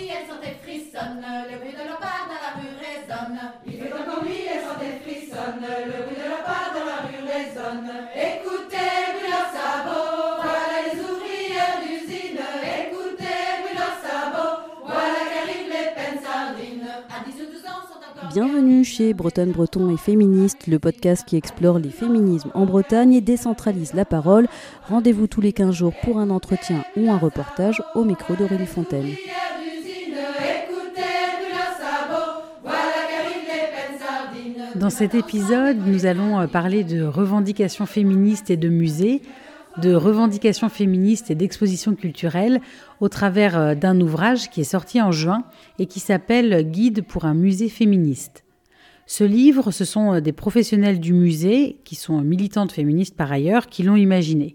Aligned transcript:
lui, 0.00 0.08
elle 0.08 0.26
sentait 0.26 0.56
frissonne, 0.62 1.20
le 1.20 1.56
bruit 1.58 1.76
de 1.76 1.84
leur 1.84 1.98
part 1.98 2.24
dans 2.28 2.40
la 2.40 2.52
rue 2.56 2.72
résonne. 2.80 3.38
Il 3.66 3.72
fait 3.76 3.90
tant 3.90 4.04
comme 4.08 4.24
lui, 4.24 4.48
elle 4.48 4.64
sentait 4.64 4.96
frissonne, 5.04 5.60
le 5.60 5.98
bruit 6.08 6.16
de 6.16 6.28
leur 6.28 6.42
part 6.44 6.72
dans 6.72 6.86
la 6.88 6.98
rue 7.04 7.20
résonne. 7.20 7.90
Écoutez, 8.16 8.92
bruit 9.12 9.28
leurs 9.28 9.52
sabots, 9.52 10.40
voilà 10.40 10.76
les 10.88 10.96
ouvrières 10.96 11.76
d'usine. 11.84 12.40
Écoutez, 12.40 13.44
bruit 13.60 13.76
leurs 13.76 14.00
sabots, 14.00 14.56
voilà 14.88 15.20
qu'arrivent 15.28 15.68
les 15.68 15.88
peines 15.92 16.22
sardines. 16.24 16.88
À 17.12 17.20
10 17.20 17.36
ou 17.36 17.46
12 17.52 17.60
ans 17.68 17.84
sont 17.84 18.00
encore... 18.00 18.32
Bienvenue 18.32 18.84
chez 18.84 19.12
Bretonne 19.12 19.52
Breton 19.52 19.92
et 19.92 19.98
Féministe, 19.98 20.66
le 20.66 20.78
podcast 20.78 21.28
qui 21.28 21.36
explore 21.36 21.78
les 21.78 21.92
féminismes 21.92 22.50
en 22.54 22.64
Bretagne 22.64 23.12
et 23.12 23.20
décentralise 23.20 23.92
la 23.92 24.06
parole. 24.06 24.48
Rendez-vous 24.88 25.26
tous 25.26 25.42
les 25.42 25.52
15 25.52 25.74
jours 25.74 25.94
pour 26.02 26.18
un 26.18 26.30
entretien 26.30 26.84
ou 26.96 27.10
un 27.10 27.18
reportage 27.18 27.82
au 27.94 28.04
micro 28.04 28.34
d'Aurélie 28.34 28.66
Fontaine. 28.66 29.12
Dans 34.76 34.90
cet 34.90 35.14
épisode, 35.14 35.78
nous 35.86 36.06
allons 36.06 36.40
euh, 36.40 36.46
parler 36.46 36.84
de 36.84 37.02
revendications 37.02 37.86
féministes 37.86 38.50
et 38.50 38.56
de 38.56 38.68
musées, 38.68 39.22
de 39.78 39.94
revendications 39.94 40.68
féministes 40.68 41.30
et 41.30 41.34
d'expositions 41.34 41.94
culturelles 41.94 42.60
au 43.00 43.08
travers 43.08 43.58
euh, 43.58 43.74
d'un 43.74 44.00
ouvrage 44.00 44.50
qui 44.50 44.60
est 44.60 44.64
sorti 44.64 45.00
en 45.00 45.12
juin 45.12 45.44
et 45.78 45.86
qui 45.86 46.00
s'appelle 46.00 46.70
Guide 46.70 47.02
pour 47.02 47.24
un 47.24 47.34
musée 47.34 47.68
féministe. 47.68 48.44
Ce 49.06 49.24
livre, 49.24 49.70
ce 49.70 49.84
sont 49.84 50.14
euh, 50.14 50.20
des 50.20 50.32
professionnels 50.32 51.00
du 51.00 51.12
musée, 51.12 51.78
qui 51.84 51.96
sont 51.96 52.20
militantes 52.20 52.72
féministes 52.72 53.16
par 53.16 53.32
ailleurs, 53.32 53.66
qui 53.66 53.82
l'ont 53.82 53.96
imaginé. 53.96 54.54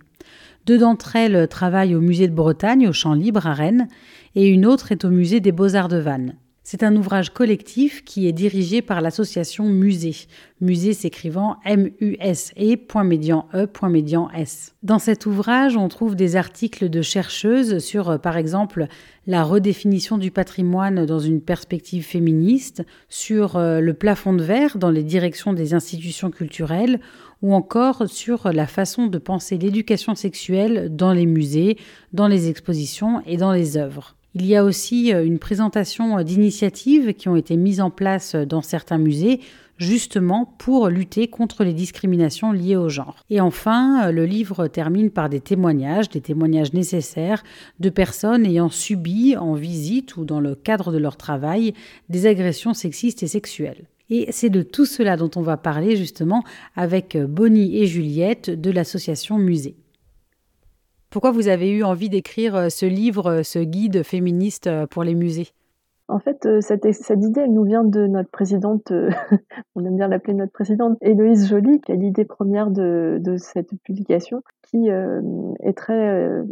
Deux 0.65 0.77
d'entre 0.77 1.15
elles 1.15 1.47
travaillent 1.47 1.95
au 1.95 2.01
musée 2.01 2.27
de 2.27 2.33
Bretagne, 2.33 2.87
au 2.87 2.93
Champ 2.93 3.13
Libre 3.13 3.45
à 3.45 3.53
Rennes, 3.53 3.87
et 4.35 4.47
une 4.47 4.65
autre 4.65 4.91
est 4.91 5.05
au 5.05 5.09
musée 5.09 5.39
des 5.39 5.51
Beaux-Arts 5.51 5.89
de 5.89 5.97
Vannes. 5.97 6.35
C'est 6.67 6.81
un 6.81 6.95
ouvrage 6.95 7.29
collectif 7.29 8.03
qui 8.03 8.27
est 8.27 8.31
dirigé 8.31 8.81
par 8.81 8.99
l'association 8.99 9.65
Musée. 9.65 10.15
Musée 10.61 10.93
s'écrivant 10.93 11.57
M-U-S-E, 11.63 12.77
point 12.77 13.03
médian 13.03 13.47
E, 13.53 13.67
point 13.67 13.89
médian 13.89 14.31
S. 14.31 14.73
Dans 14.81 14.97
cet 14.97 15.27
ouvrage, 15.27 15.77
on 15.77 15.87
trouve 15.89 16.15
des 16.15 16.35
articles 16.35 16.89
de 16.89 17.03
chercheuses 17.03 17.77
sur, 17.77 18.09
euh, 18.09 18.17
par 18.17 18.35
exemple, 18.35 18.87
la 19.27 19.43
redéfinition 19.43 20.17
du 20.17 20.31
patrimoine 20.31 21.05
dans 21.05 21.19
une 21.19 21.39
perspective 21.39 22.03
féministe, 22.03 22.83
sur 23.09 23.57
euh, 23.57 23.79
le 23.79 23.93
plafond 23.93 24.33
de 24.33 24.41
verre 24.41 24.79
dans 24.79 24.89
les 24.89 25.03
directions 25.03 25.53
des 25.53 25.75
institutions 25.75 26.31
culturelles, 26.31 26.99
ou 27.43 27.53
encore 27.53 28.09
sur 28.09 28.51
la 28.51 28.65
façon 28.65 29.05
de 29.05 29.19
penser 29.19 29.59
l'éducation 29.59 30.15
sexuelle 30.15 30.89
dans 30.95 31.13
les 31.13 31.27
musées, 31.27 31.77
dans 32.11 32.27
les 32.27 32.49
expositions 32.49 33.21
et 33.27 33.37
dans 33.37 33.51
les 33.51 33.77
œuvres. 33.77 34.15
Il 34.37 34.45
y 34.45 34.57
a 34.57 34.65
aussi 34.65 35.13
euh, 35.13 35.25
une 35.25 35.39
présentation 35.39 36.17
euh, 36.17 36.23
d'initiatives 36.23 37.13
qui 37.13 37.29
ont 37.29 37.37
été 37.37 37.55
mises 37.55 37.79
en 37.79 37.89
place 37.89 38.35
euh, 38.35 38.45
dans 38.45 38.61
certains 38.61 38.97
musées 38.97 39.39
justement 39.77 40.53
pour 40.57 40.89
lutter 40.89 41.29
contre 41.29 41.63
les 41.63 41.73
discriminations 41.73 42.51
liées 42.51 42.75
au 42.75 42.89
genre. 42.89 43.23
Et 43.29 43.39
enfin, 43.39 44.11
le 44.11 44.25
livre 44.25 44.67
termine 44.67 45.09
par 45.09 45.29
des 45.29 45.41
témoignages, 45.41 46.09
des 46.09 46.21
témoignages 46.21 46.73
nécessaires 46.73 47.43
de 47.81 47.89
personnes 47.89 48.45
ayant 48.45 48.69
subi 48.69 49.35
en 49.37 49.53
visite 49.53 50.15
ou 50.15 50.23
dans 50.23 50.39
le 50.39 50.55
cadre 50.55 50.93
de 50.93 50.97
leur 50.97 51.17
travail 51.17 51.73
des 52.07 52.25
agressions 52.25 52.73
sexistes 52.73 53.23
et 53.23 53.27
sexuelles. 53.27 53.85
Et 54.09 54.27
c'est 54.31 54.49
de 54.49 54.61
tout 54.61 54.85
cela 54.85 55.17
dont 55.17 55.31
on 55.35 55.41
va 55.41 55.57
parler 55.57 55.97
justement 55.97 56.43
avec 56.77 57.17
Bonnie 57.17 57.77
et 57.77 57.85
Juliette 57.85 58.49
de 58.49 58.71
l'association 58.71 59.37
Musée. 59.37 59.75
Pourquoi 61.15 61.31
vous 61.31 61.47
avez 61.47 61.71
eu 61.71 61.81
envie 61.81 62.09
d'écrire 62.09 62.57
euh, 62.57 62.67
ce 62.67 62.85
livre, 62.85 63.27
euh, 63.27 63.41
ce 63.41 63.59
guide 63.59 64.03
féministe 64.03 64.67
euh, 64.67 64.85
pour 64.85 65.01
les 65.05 65.15
musées? 65.15 65.47
En 66.09 66.19
fait, 66.19 66.45
cette, 66.59 66.83
idée, 66.83 67.47
nous 67.47 67.63
vient 67.63 67.85
de 67.85 68.05
notre 68.05 68.29
présidente, 68.29 68.91
on 69.75 69.85
aime 69.85 69.95
bien 69.95 70.09
l'appeler 70.09 70.33
notre 70.33 70.51
présidente, 70.51 70.97
Héloïse 70.99 71.47
Joly, 71.47 71.79
qui 71.79 71.93
a 71.93 71.95
l'idée 71.95 72.25
première 72.25 72.69
de, 72.69 73.35
cette 73.37 73.69
publication, 73.81 74.43
qui 74.69 74.89
est 74.89 75.73
très 75.73 76.43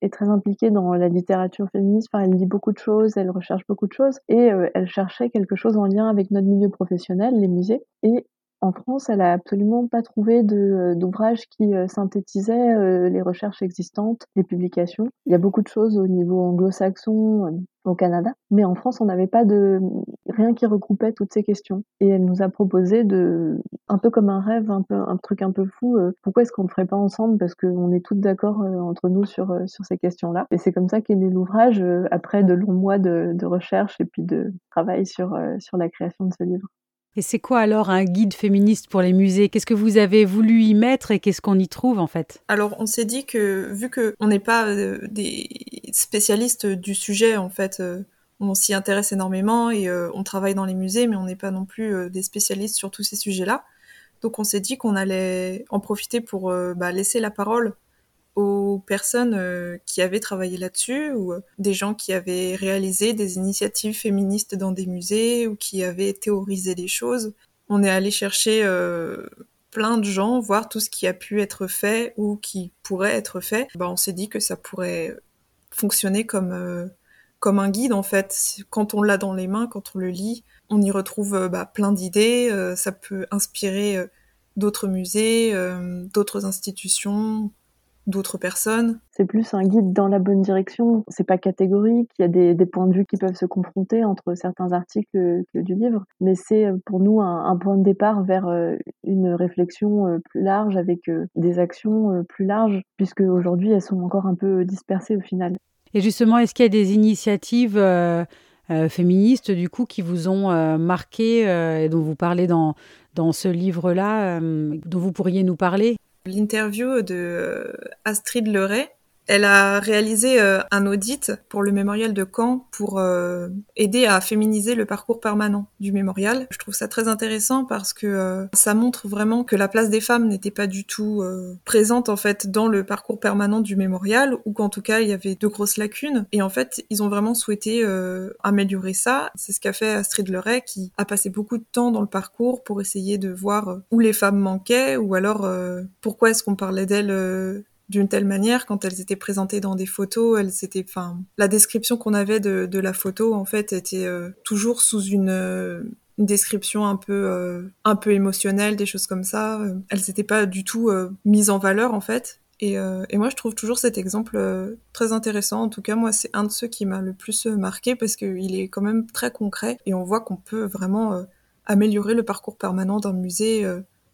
est 0.00 0.12
très 0.12 0.28
impliquée 0.28 0.70
dans 0.70 0.94
la 0.94 1.08
littérature 1.08 1.68
féministe. 1.72 2.08
Elle 2.14 2.30
lit 2.30 2.46
beaucoup 2.46 2.72
de 2.72 2.78
choses, 2.78 3.16
elle 3.16 3.30
recherche 3.30 3.66
beaucoup 3.68 3.86
de 3.86 3.92
choses, 3.92 4.18
et 4.28 4.50
elle 4.72 4.86
cherchait 4.86 5.28
quelque 5.28 5.56
chose 5.56 5.76
en 5.76 5.84
lien 5.84 6.08
avec 6.08 6.30
notre 6.30 6.46
milieu 6.46 6.70
professionnel, 6.70 7.34
les 7.38 7.48
musées. 7.48 7.82
Et 8.02 8.24
en 8.62 8.72
France, 8.72 9.08
elle 9.10 9.20
a 9.20 9.32
absolument 9.32 9.86
pas 9.88 10.02
trouvé 10.02 10.42
de 10.42 10.94
d'ouvrage 10.96 11.48
qui 11.50 11.74
euh, 11.74 11.88
synthétisait 11.88 12.74
euh, 12.74 13.08
les 13.08 13.20
recherches 13.22 13.60
existantes, 13.62 14.26
les 14.36 14.44
publications. 14.44 15.08
Il 15.26 15.32
y 15.32 15.34
a 15.34 15.38
beaucoup 15.38 15.62
de 15.62 15.68
choses 15.68 15.98
au 15.98 16.06
niveau 16.06 16.40
anglo-saxon, 16.40 17.46
euh, 17.46 17.50
au 17.84 17.94
Canada, 17.96 18.32
mais 18.50 18.64
en 18.64 18.76
France, 18.76 19.00
on 19.00 19.06
n'avait 19.06 19.26
pas 19.26 19.44
de 19.44 19.80
rien 20.28 20.54
qui 20.54 20.66
regroupait 20.66 21.12
toutes 21.12 21.32
ces 21.32 21.42
questions. 21.42 21.82
Et 22.00 22.08
elle 22.08 22.24
nous 22.24 22.40
a 22.40 22.48
proposé 22.48 23.02
de, 23.04 23.60
un 23.88 23.98
peu 23.98 24.10
comme 24.10 24.28
un 24.28 24.40
rêve, 24.40 24.70
un 24.70 24.82
peu 24.82 24.94
un 24.94 25.16
truc 25.16 25.42
un 25.42 25.50
peu 25.50 25.66
fou. 25.66 25.96
euh, 25.98 26.12
pourquoi 26.22 26.42
est-ce 26.42 26.52
qu'on 26.52 26.64
ne 26.64 26.68
ferait 26.68 26.86
pas 26.86 26.96
ensemble? 26.96 27.38
Parce 27.38 27.54
qu'on 27.56 27.90
est 27.92 28.04
toutes 28.04 28.20
d'accord 28.20 28.62
euh, 28.62 28.78
entre 28.80 29.08
nous 29.08 29.24
sur 29.24 29.50
euh, 29.50 29.66
sur 29.66 29.84
ces 29.84 29.98
questions-là. 29.98 30.46
Et 30.52 30.58
c'est 30.58 30.72
comme 30.72 30.88
ça 30.88 31.00
qu'est 31.00 31.16
né 31.16 31.28
l'ouvrage 31.30 31.82
euh, 31.82 32.04
après 32.12 32.44
de 32.44 32.54
longs 32.54 32.72
mois 32.72 32.98
de, 32.98 33.32
de 33.34 33.46
recherche 33.46 34.00
et 34.00 34.04
puis 34.04 34.22
de 34.22 34.52
travail 34.70 35.04
sur 35.06 35.34
euh, 35.34 35.56
sur 35.58 35.76
la 35.76 35.88
création 35.88 36.26
de 36.26 36.32
ce 36.38 36.44
livre. 36.44 36.68
Et 37.14 37.20
c'est 37.20 37.38
quoi 37.38 37.60
alors 37.60 37.90
un 37.90 38.04
guide 38.04 38.32
féministe 38.32 38.88
pour 38.88 39.02
les 39.02 39.12
musées? 39.12 39.50
Qu'est-ce 39.50 39.66
que 39.66 39.74
vous 39.74 39.98
avez 39.98 40.24
voulu 40.24 40.62
y 40.62 40.72
mettre 40.72 41.10
et 41.10 41.20
qu'est-ce 41.20 41.42
qu'on 41.42 41.58
y 41.58 41.68
trouve 41.68 41.98
en 41.98 42.06
fait? 42.06 42.42
Alors, 42.48 42.76
on 42.78 42.86
s'est 42.86 43.04
dit 43.04 43.26
que 43.26 43.70
vu 43.70 43.90
que 43.90 44.14
on 44.18 44.28
n'est 44.28 44.38
pas 44.38 44.66
euh, 44.68 44.98
des 45.10 45.46
spécialistes 45.92 46.66
du 46.66 46.94
sujet, 46.94 47.36
en 47.36 47.50
fait, 47.50 47.80
euh, 47.80 48.02
on 48.40 48.54
s'y 48.54 48.72
intéresse 48.72 49.12
énormément 49.12 49.70
et 49.70 49.88
euh, 49.88 50.10
on 50.14 50.22
travaille 50.22 50.54
dans 50.54 50.64
les 50.64 50.74
musées, 50.74 51.06
mais 51.06 51.16
on 51.16 51.26
n'est 51.26 51.36
pas 51.36 51.50
non 51.50 51.66
plus 51.66 52.08
des 52.08 52.22
spécialistes 52.22 52.76
sur 52.76 52.90
tous 52.90 53.02
ces 53.02 53.16
sujets-là. 53.16 53.64
Donc, 54.22 54.38
on 54.38 54.44
s'est 54.44 54.60
dit 54.60 54.78
qu'on 54.78 54.96
allait 54.96 55.66
en 55.68 55.80
profiter 55.80 56.22
pour 56.22 56.50
bah, 56.76 56.92
laisser 56.92 57.20
la 57.20 57.30
parole 57.30 57.74
aux 58.34 58.78
personnes 58.78 59.34
euh, 59.34 59.78
qui 59.84 60.00
avaient 60.00 60.20
travaillé 60.20 60.56
là-dessus 60.56 61.12
ou 61.12 61.32
euh, 61.32 61.40
des 61.58 61.74
gens 61.74 61.94
qui 61.94 62.12
avaient 62.12 62.54
réalisé 62.54 63.12
des 63.12 63.36
initiatives 63.36 63.98
féministes 63.98 64.54
dans 64.54 64.72
des 64.72 64.86
musées 64.86 65.46
ou 65.46 65.56
qui 65.56 65.84
avaient 65.84 66.14
théorisé 66.14 66.74
des 66.74 66.88
choses. 66.88 67.34
On 67.68 67.82
est 67.82 67.90
allé 67.90 68.10
chercher 68.10 68.62
euh, 68.64 69.26
plein 69.70 69.98
de 69.98 70.04
gens, 70.04 70.40
voir 70.40 70.68
tout 70.68 70.80
ce 70.80 70.88
qui 70.88 71.06
a 71.06 71.14
pu 71.14 71.42
être 71.42 71.66
fait 71.66 72.14
ou 72.16 72.36
qui 72.36 72.72
pourrait 72.82 73.12
être 73.12 73.40
fait. 73.40 73.68
Bah, 73.74 73.88
on 73.90 73.96
s'est 73.96 74.12
dit 74.12 74.28
que 74.28 74.40
ça 74.40 74.56
pourrait 74.56 75.16
fonctionner 75.70 76.26
comme 76.26 76.90
comme 77.38 77.58
un 77.58 77.70
guide 77.70 77.92
en 77.92 78.02
fait. 78.02 78.58
Quand 78.70 78.94
on 78.94 79.02
l'a 79.02 79.16
dans 79.16 79.34
les 79.34 79.48
mains, 79.48 79.66
quand 79.66 79.92
on 79.94 79.98
le 79.98 80.10
lit, 80.10 80.44
on 80.68 80.80
y 80.80 80.90
retrouve 80.90 81.48
bah, 81.48 81.66
plein 81.66 81.92
d'idées. 81.92 82.50
ça 82.76 82.92
peut 82.92 83.26
inspirer 83.30 83.98
d'autres 84.56 84.86
musées, 84.86 85.54
d'autres 86.12 86.44
institutions, 86.44 87.50
d'autres 88.06 88.38
personnes. 88.38 88.98
C'est 89.10 89.24
plus 89.24 89.54
un 89.54 89.62
guide 89.62 89.92
dans 89.92 90.08
la 90.08 90.18
bonne 90.18 90.42
direction. 90.42 91.04
C'est 91.08 91.26
pas 91.26 91.38
catégorique. 91.38 92.10
Il 92.18 92.22
y 92.22 92.24
a 92.24 92.28
des, 92.28 92.54
des 92.54 92.66
points 92.66 92.86
de 92.86 92.94
vue 92.94 93.06
qui 93.06 93.16
peuvent 93.16 93.34
se 93.34 93.46
confronter 93.46 94.04
entre 94.04 94.34
certains 94.34 94.72
articles 94.72 95.42
du 95.54 95.74
livre, 95.74 96.04
mais 96.20 96.34
c'est 96.34 96.66
euh, 96.66 96.76
pour 96.84 97.00
nous 97.00 97.20
un, 97.20 97.44
un 97.44 97.56
point 97.56 97.76
de 97.76 97.84
départ 97.84 98.22
vers 98.22 98.48
euh, 98.48 98.76
une 99.04 99.28
réflexion 99.28 100.06
euh, 100.06 100.18
plus 100.30 100.42
large 100.42 100.76
avec 100.76 101.10
des 101.36 101.58
actions 101.58 102.24
plus 102.28 102.44
larges, 102.44 102.82
puisque 102.96 103.20
aujourd'hui 103.20 103.70
elles 103.70 103.82
sont 103.82 104.00
encore 104.02 104.26
un 104.26 104.34
peu 104.34 104.64
dispersées 104.64 105.16
au 105.16 105.20
final. 105.20 105.56
Et 105.94 106.00
justement, 106.00 106.38
est-ce 106.38 106.54
qu'il 106.54 106.64
y 106.64 106.66
a 106.66 106.70
des 106.70 106.94
initiatives 106.94 107.76
euh, 107.76 108.24
euh, 108.70 108.88
féministes 108.88 109.50
du 109.50 109.68
coup 109.68 109.84
qui 109.84 110.00
vous 110.02 110.28
ont 110.28 110.50
euh, 110.50 110.78
marqué 110.78 111.48
euh, 111.48 111.84
et 111.84 111.88
dont 111.88 112.00
vous 112.00 112.14
parlez 112.14 112.46
dans, 112.46 112.74
dans 113.14 113.32
ce 113.32 113.48
livre-là, 113.48 114.38
euh, 114.40 114.78
dont 114.86 114.98
vous 114.98 115.12
pourriez 115.12 115.44
nous 115.44 115.56
parler? 115.56 115.96
L'interview 116.24 117.02
de 117.02 117.14
euh, 117.14 117.72
Astrid 118.04 118.46
Leray, 118.46 118.88
elle 119.28 119.44
a 119.44 119.78
réalisé 119.78 120.40
euh, 120.40 120.60
un 120.70 120.86
audit 120.86 121.32
pour 121.48 121.62
le 121.62 121.70
mémorial 121.70 122.12
de 122.12 122.26
Caen 122.30 122.66
pour 122.72 122.98
euh, 122.98 123.48
aider 123.76 124.06
à 124.06 124.20
féminiser 124.20 124.74
le 124.74 124.84
parcours 124.84 125.20
permanent 125.20 125.68
du 125.80 125.92
mémorial. 125.92 126.46
Je 126.50 126.58
trouve 126.58 126.74
ça 126.74 126.88
très 126.88 127.08
intéressant 127.08 127.64
parce 127.64 127.92
que 127.92 128.06
euh, 128.06 128.46
ça 128.52 128.74
montre 128.74 129.06
vraiment 129.06 129.44
que 129.44 129.54
la 129.54 129.68
place 129.68 129.90
des 129.90 130.00
femmes 130.00 130.26
n'était 130.26 130.50
pas 130.50 130.66
du 130.66 130.84
tout 130.84 131.22
présente 131.64 132.08
en 132.08 132.16
fait 132.16 132.50
dans 132.50 132.66
le 132.66 132.84
parcours 132.84 133.20
permanent 133.20 133.60
du 133.60 133.76
mémorial 133.76 134.36
ou 134.44 134.52
qu'en 134.52 134.68
tout 134.68 134.82
cas 134.82 135.00
il 135.00 135.08
y 135.08 135.12
avait 135.12 135.34
de 135.34 135.46
grosses 135.46 135.76
lacunes 135.76 136.26
et 136.32 136.42
en 136.42 136.48
fait 136.48 136.84
ils 136.90 137.02
ont 137.02 137.08
vraiment 137.08 137.34
souhaité 137.34 137.84
améliorer 138.42 138.94
ça. 138.94 139.30
C'est 139.34 139.52
ce 139.52 139.60
qu'a 139.60 139.72
fait 139.72 139.90
Astrid 139.90 140.28
Leray 140.28 140.62
qui 140.62 140.92
a 140.96 141.04
passé 141.04 141.30
beaucoup 141.30 141.58
de 141.58 141.64
temps 141.70 141.90
dans 141.90 142.00
le 142.00 142.06
parcours 142.06 142.64
pour 142.64 142.80
essayer 142.80 143.18
de 143.18 143.30
voir 143.30 143.78
où 143.90 144.00
les 144.00 144.12
femmes 144.12 144.38
manquaient 144.38 144.96
ou 144.96 145.14
alors 145.14 145.48
pourquoi 146.00 146.30
est-ce 146.30 146.42
qu'on 146.42 146.56
parlait 146.56 146.86
d'elles 146.86 147.64
d'une 147.92 148.08
telle 148.08 148.24
manière 148.24 148.66
quand 148.66 148.84
elles 148.84 149.00
étaient 149.00 149.16
présentées 149.16 149.60
dans 149.60 149.76
des 149.76 149.86
photos 149.86 150.40
elles 150.40 150.64
étaient 150.64 150.84
enfin 150.88 151.20
la 151.38 151.46
description 151.46 151.96
qu'on 151.96 152.14
avait 152.14 152.40
de, 152.40 152.66
de 152.66 152.78
la 152.80 152.92
photo 152.92 153.34
en 153.34 153.44
fait 153.44 153.72
était 153.72 154.06
euh, 154.06 154.30
toujours 154.44 154.80
sous 154.80 155.02
une 155.02 155.28
euh, 155.28 155.82
une 156.18 156.26
description 156.26 156.86
un 156.86 156.96
peu 156.96 157.12
euh, 157.12 157.62
un 157.84 157.94
peu 157.94 158.12
émotionnelle 158.12 158.76
des 158.76 158.86
choses 158.86 159.06
comme 159.06 159.24
ça 159.24 159.60
elles 159.90 160.00
n'étaient 160.08 160.24
pas 160.24 160.46
du 160.46 160.64
tout 160.64 160.90
mises 161.24 161.50
en 161.50 161.58
valeur 161.58 161.94
en 161.94 162.00
fait 162.00 162.40
Et, 162.60 162.74
et, 162.74 163.18
moi, 163.18 163.28
je 163.28 163.34
trouve 163.34 163.54
toujours 163.56 163.78
cet 163.78 163.98
exemple 163.98 164.36
très 164.92 165.10
intéressant. 165.10 165.62
En 165.62 165.68
tout 165.68 165.82
cas, 165.82 165.96
moi, 165.96 166.12
c'est 166.12 166.30
un 166.32 166.44
de 166.44 166.52
ceux 166.52 166.68
qui 166.68 166.86
m'a 166.86 167.00
le 167.00 167.12
plus 167.12 167.46
marqué 167.46 167.96
parce 167.96 168.14
qu'il 168.14 168.54
est 168.54 168.68
quand 168.68 168.82
même 168.82 169.04
très 169.10 169.32
concret 169.32 169.78
et 169.84 169.94
on 169.94 170.04
voit 170.04 170.20
qu'on 170.20 170.36
peut 170.36 170.66
vraiment 170.66 171.26
améliorer 171.66 172.14
le 172.14 172.22
parcours 172.22 172.56
permanent 172.56 173.00
d'un 173.00 173.14
musée 173.14 173.66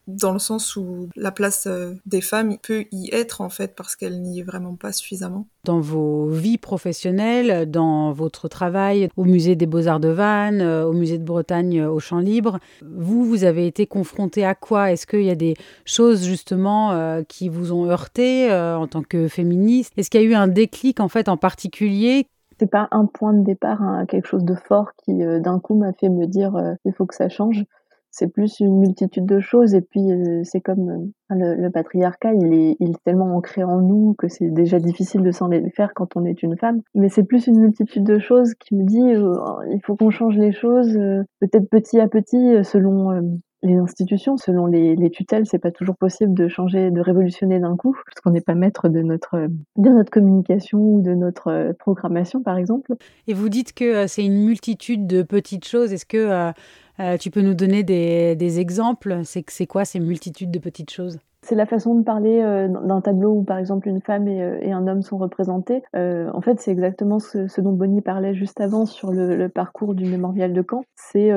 dans 0.09 0.33
le 0.33 0.39
sens 0.39 0.75
où 0.75 1.09
la 1.17 1.31
place 1.31 1.67
euh, 1.67 1.93
des 2.07 2.23
femmes 2.23 2.57
peut 2.63 2.87
y 2.91 3.11
être 3.13 3.43
en 3.43 3.51
fait 3.51 3.77
parce 3.77 3.95
qu'elle 3.95 4.23
n'y 4.23 4.41
est 4.41 4.43
vraiment 4.43 4.75
pas 4.75 4.91
suffisamment. 4.91 5.47
Dans 5.65 5.81
vos 5.81 6.27
vies 6.29 6.57
professionnelles, 6.57 7.71
dans 7.71 8.13
votre 8.13 8.49
travail 8.49 9.11
au 9.19 9.25
musée 9.25 9.55
des 9.55 9.67
Beaux-Arts 9.67 10.01
de 10.01 10.09
Vannes, 10.09 10.63
euh, 10.63 10.87
au 10.87 10.95
musée 10.95 11.19
de 11.19 11.25
Bretagne 11.25 11.81
euh, 11.81 11.91
au 11.91 11.99
Champ 11.99 12.21
Libre, 12.21 12.59
vous, 12.83 13.23
vous 13.23 13.45
avez 13.45 13.67
été 13.67 13.87
confronté 13.87 14.47
à 14.47 14.55
quoi? 14.55 14.91
Est-ce 14.91 15.07
qu'il 15.07 15.25
y 15.25 15.31
a 15.31 15.35
des 15.35 15.55
choses 15.85 16.25
justement 16.25 17.23
qui 17.29 17.51
vous 17.51 17.73
ont 17.73 17.91
heurté 17.91 18.51
en 18.51 18.87
tant 18.87 19.03
que 19.03 19.29
féministe? 19.29 19.93
Est-ce 19.97 20.09
qu'il 20.09 20.23
y 20.23 20.25
a 20.25 20.27
eu 20.27 20.35
un 20.35 20.49
déclic 20.49 21.01
en 21.01 21.09
fait 21.09 21.29
en 21.29 21.37
particulier? 21.37 22.27
C'est 22.59 22.71
pas 22.71 22.89
un 22.91 23.05
point 23.05 23.35
de 23.35 23.45
départ, 23.45 23.83
hein, 23.83 24.07
quelque 24.07 24.27
chose 24.27 24.45
de 24.45 24.55
fort 24.55 24.93
qui 25.05 25.13
d'un 25.15 25.61
coup 25.61 25.77
m'a 25.77 25.93
fait 25.93 26.09
me 26.09 26.27
dire 26.27 26.53
il 26.85 26.93
faut 26.93 27.05
que 27.07 27.15
ça 27.15 27.29
change 27.29 27.65
c'est 28.11 28.33
plus 28.33 28.61
une 28.61 28.79
multitude 28.79 29.27
de 29.27 29.41
choses 29.41 29.75
et 29.75 29.83
puis 29.83 30.13
euh, 30.13 30.43
c'est 30.45 30.61
comme 30.61 31.13
euh, 31.31 31.55
le, 31.57 31.69
patriarcat 31.69 32.33
il 32.35 32.53
est, 32.53 32.77
il 32.81 32.91
est 32.91 33.05
tellement 33.05 33.37
ancré 33.37 33.63
en 33.63 33.81
nous 33.81 34.15
que 34.19 34.29
c'est 34.29 34.49
déjà 34.51 34.79
difficile 34.79 35.23
de 35.23 35.31
s'en 35.31 35.51
faire 35.75 35.93
quand 35.95 36.17
on 36.17 36.25
est 36.25 36.43
une 36.43 36.57
femme. 36.57 36.81
Mais 36.95 37.09
c'est 37.09 37.25
plus 37.25 37.47
une 37.47 37.61
multitude 37.61 38.05
de 38.05 38.19
choses 38.19 38.55
qui 38.55 38.75
me 38.75 38.85
dit 38.85 39.15
euh, 39.15 39.35
il 39.73 39.81
faut 39.85 39.97
qu'on 39.97 40.11
change 40.11 40.37
les 40.37 40.53
choses 40.53 40.99
peut-être 41.41 41.69
petit 41.69 42.01
à 42.01 42.09
petit 42.09 42.65
selon 42.65 43.41
les 43.63 43.75
institutions, 43.75 44.37
selon 44.37 44.67
les, 44.67 44.97
les 44.97 45.11
tutelles, 45.11 45.47
c'est 45.47 45.59
pas 45.59 45.71
toujours 45.71 45.97
possible 45.97 46.35
de 46.35 46.49
changer, 46.49 46.91
de 46.91 47.01
révolutionner 47.01 47.59
d'un 47.59 47.77
coup, 47.77 47.97
parce 48.07 48.21
qu'on 48.23 48.31
n'est 48.31 48.41
pas 48.41 48.55
maître 48.55 48.89
de 48.89 49.01
notre 49.03 49.49
de 49.77 49.91
notre 49.91 50.11
communication 50.11 50.79
ou 50.79 51.03
de 51.03 51.15
notre 51.15 51.75
programmation, 51.79 52.43
par 52.43 52.57
exemple. 52.57 52.95
Et 53.27 53.35
vous 53.35 53.49
dites 53.49 53.73
que 53.73 54.07
c'est 54.07 54.25
une 54.25 54.45
multitude 54.45 55.07
de 55.07 55.23
petites 55.23 55.67
choses. 55.67 55.93
Est-ce 55.93 56.07
que 56.07 56.53
euh, 57.01 57.17
tu 57.17 57.31
peux 57.31 57.43
nous 57.43 57.55
donner 57.55 57.83
des, 57.83 58.61
exemples? 58.61 59.21
C'est 59.25 59.67
quoi 59.67 59.85
ces 59.85 60.01
multitudes 60.01 60.51
de 60.51 60.59
petites 60.59 60.91
choses? 60.91 61.19
C'est 61.43 61.55
la 61.55 61.67
façon 61.67 61.95
de 61.95 62.03
parler 62.03 62.41
euh, 62.43 62.69
d'un 62.69 63.01
tableau 63.01 63.31
où, 63.31 63.43
par 63.45 63.59
exemple, 63.59 63.89
une 63.89 64.01
femme 64.01 64.27
et, 64.27 64.43
euh, 64.43 64.73
un 64.73 64.87
homme 64.89 65.03
sont 65.03 65.19
représentés. 65.19 65.83
en 65.95 66.41
fait, 66.41 66.61
c'est 66.61 66.73
exactement 66.73 67.19
ce, 67.19 67.61
dont 67.61 67.73
Bonnie 67.73 68.01
parlait 68.01 68.35
juste 68.35 68.61
avant 68.61 68.87
sur 68.87 69.13
le, 69.13 69.37
le 69.37 69.49
parcours 69.49 69.95
du 69.95 70.05
mémorial 70.05 70.53
de 70.53 70.65
Caen. 70.69 70.85
C'est 70.97 71.31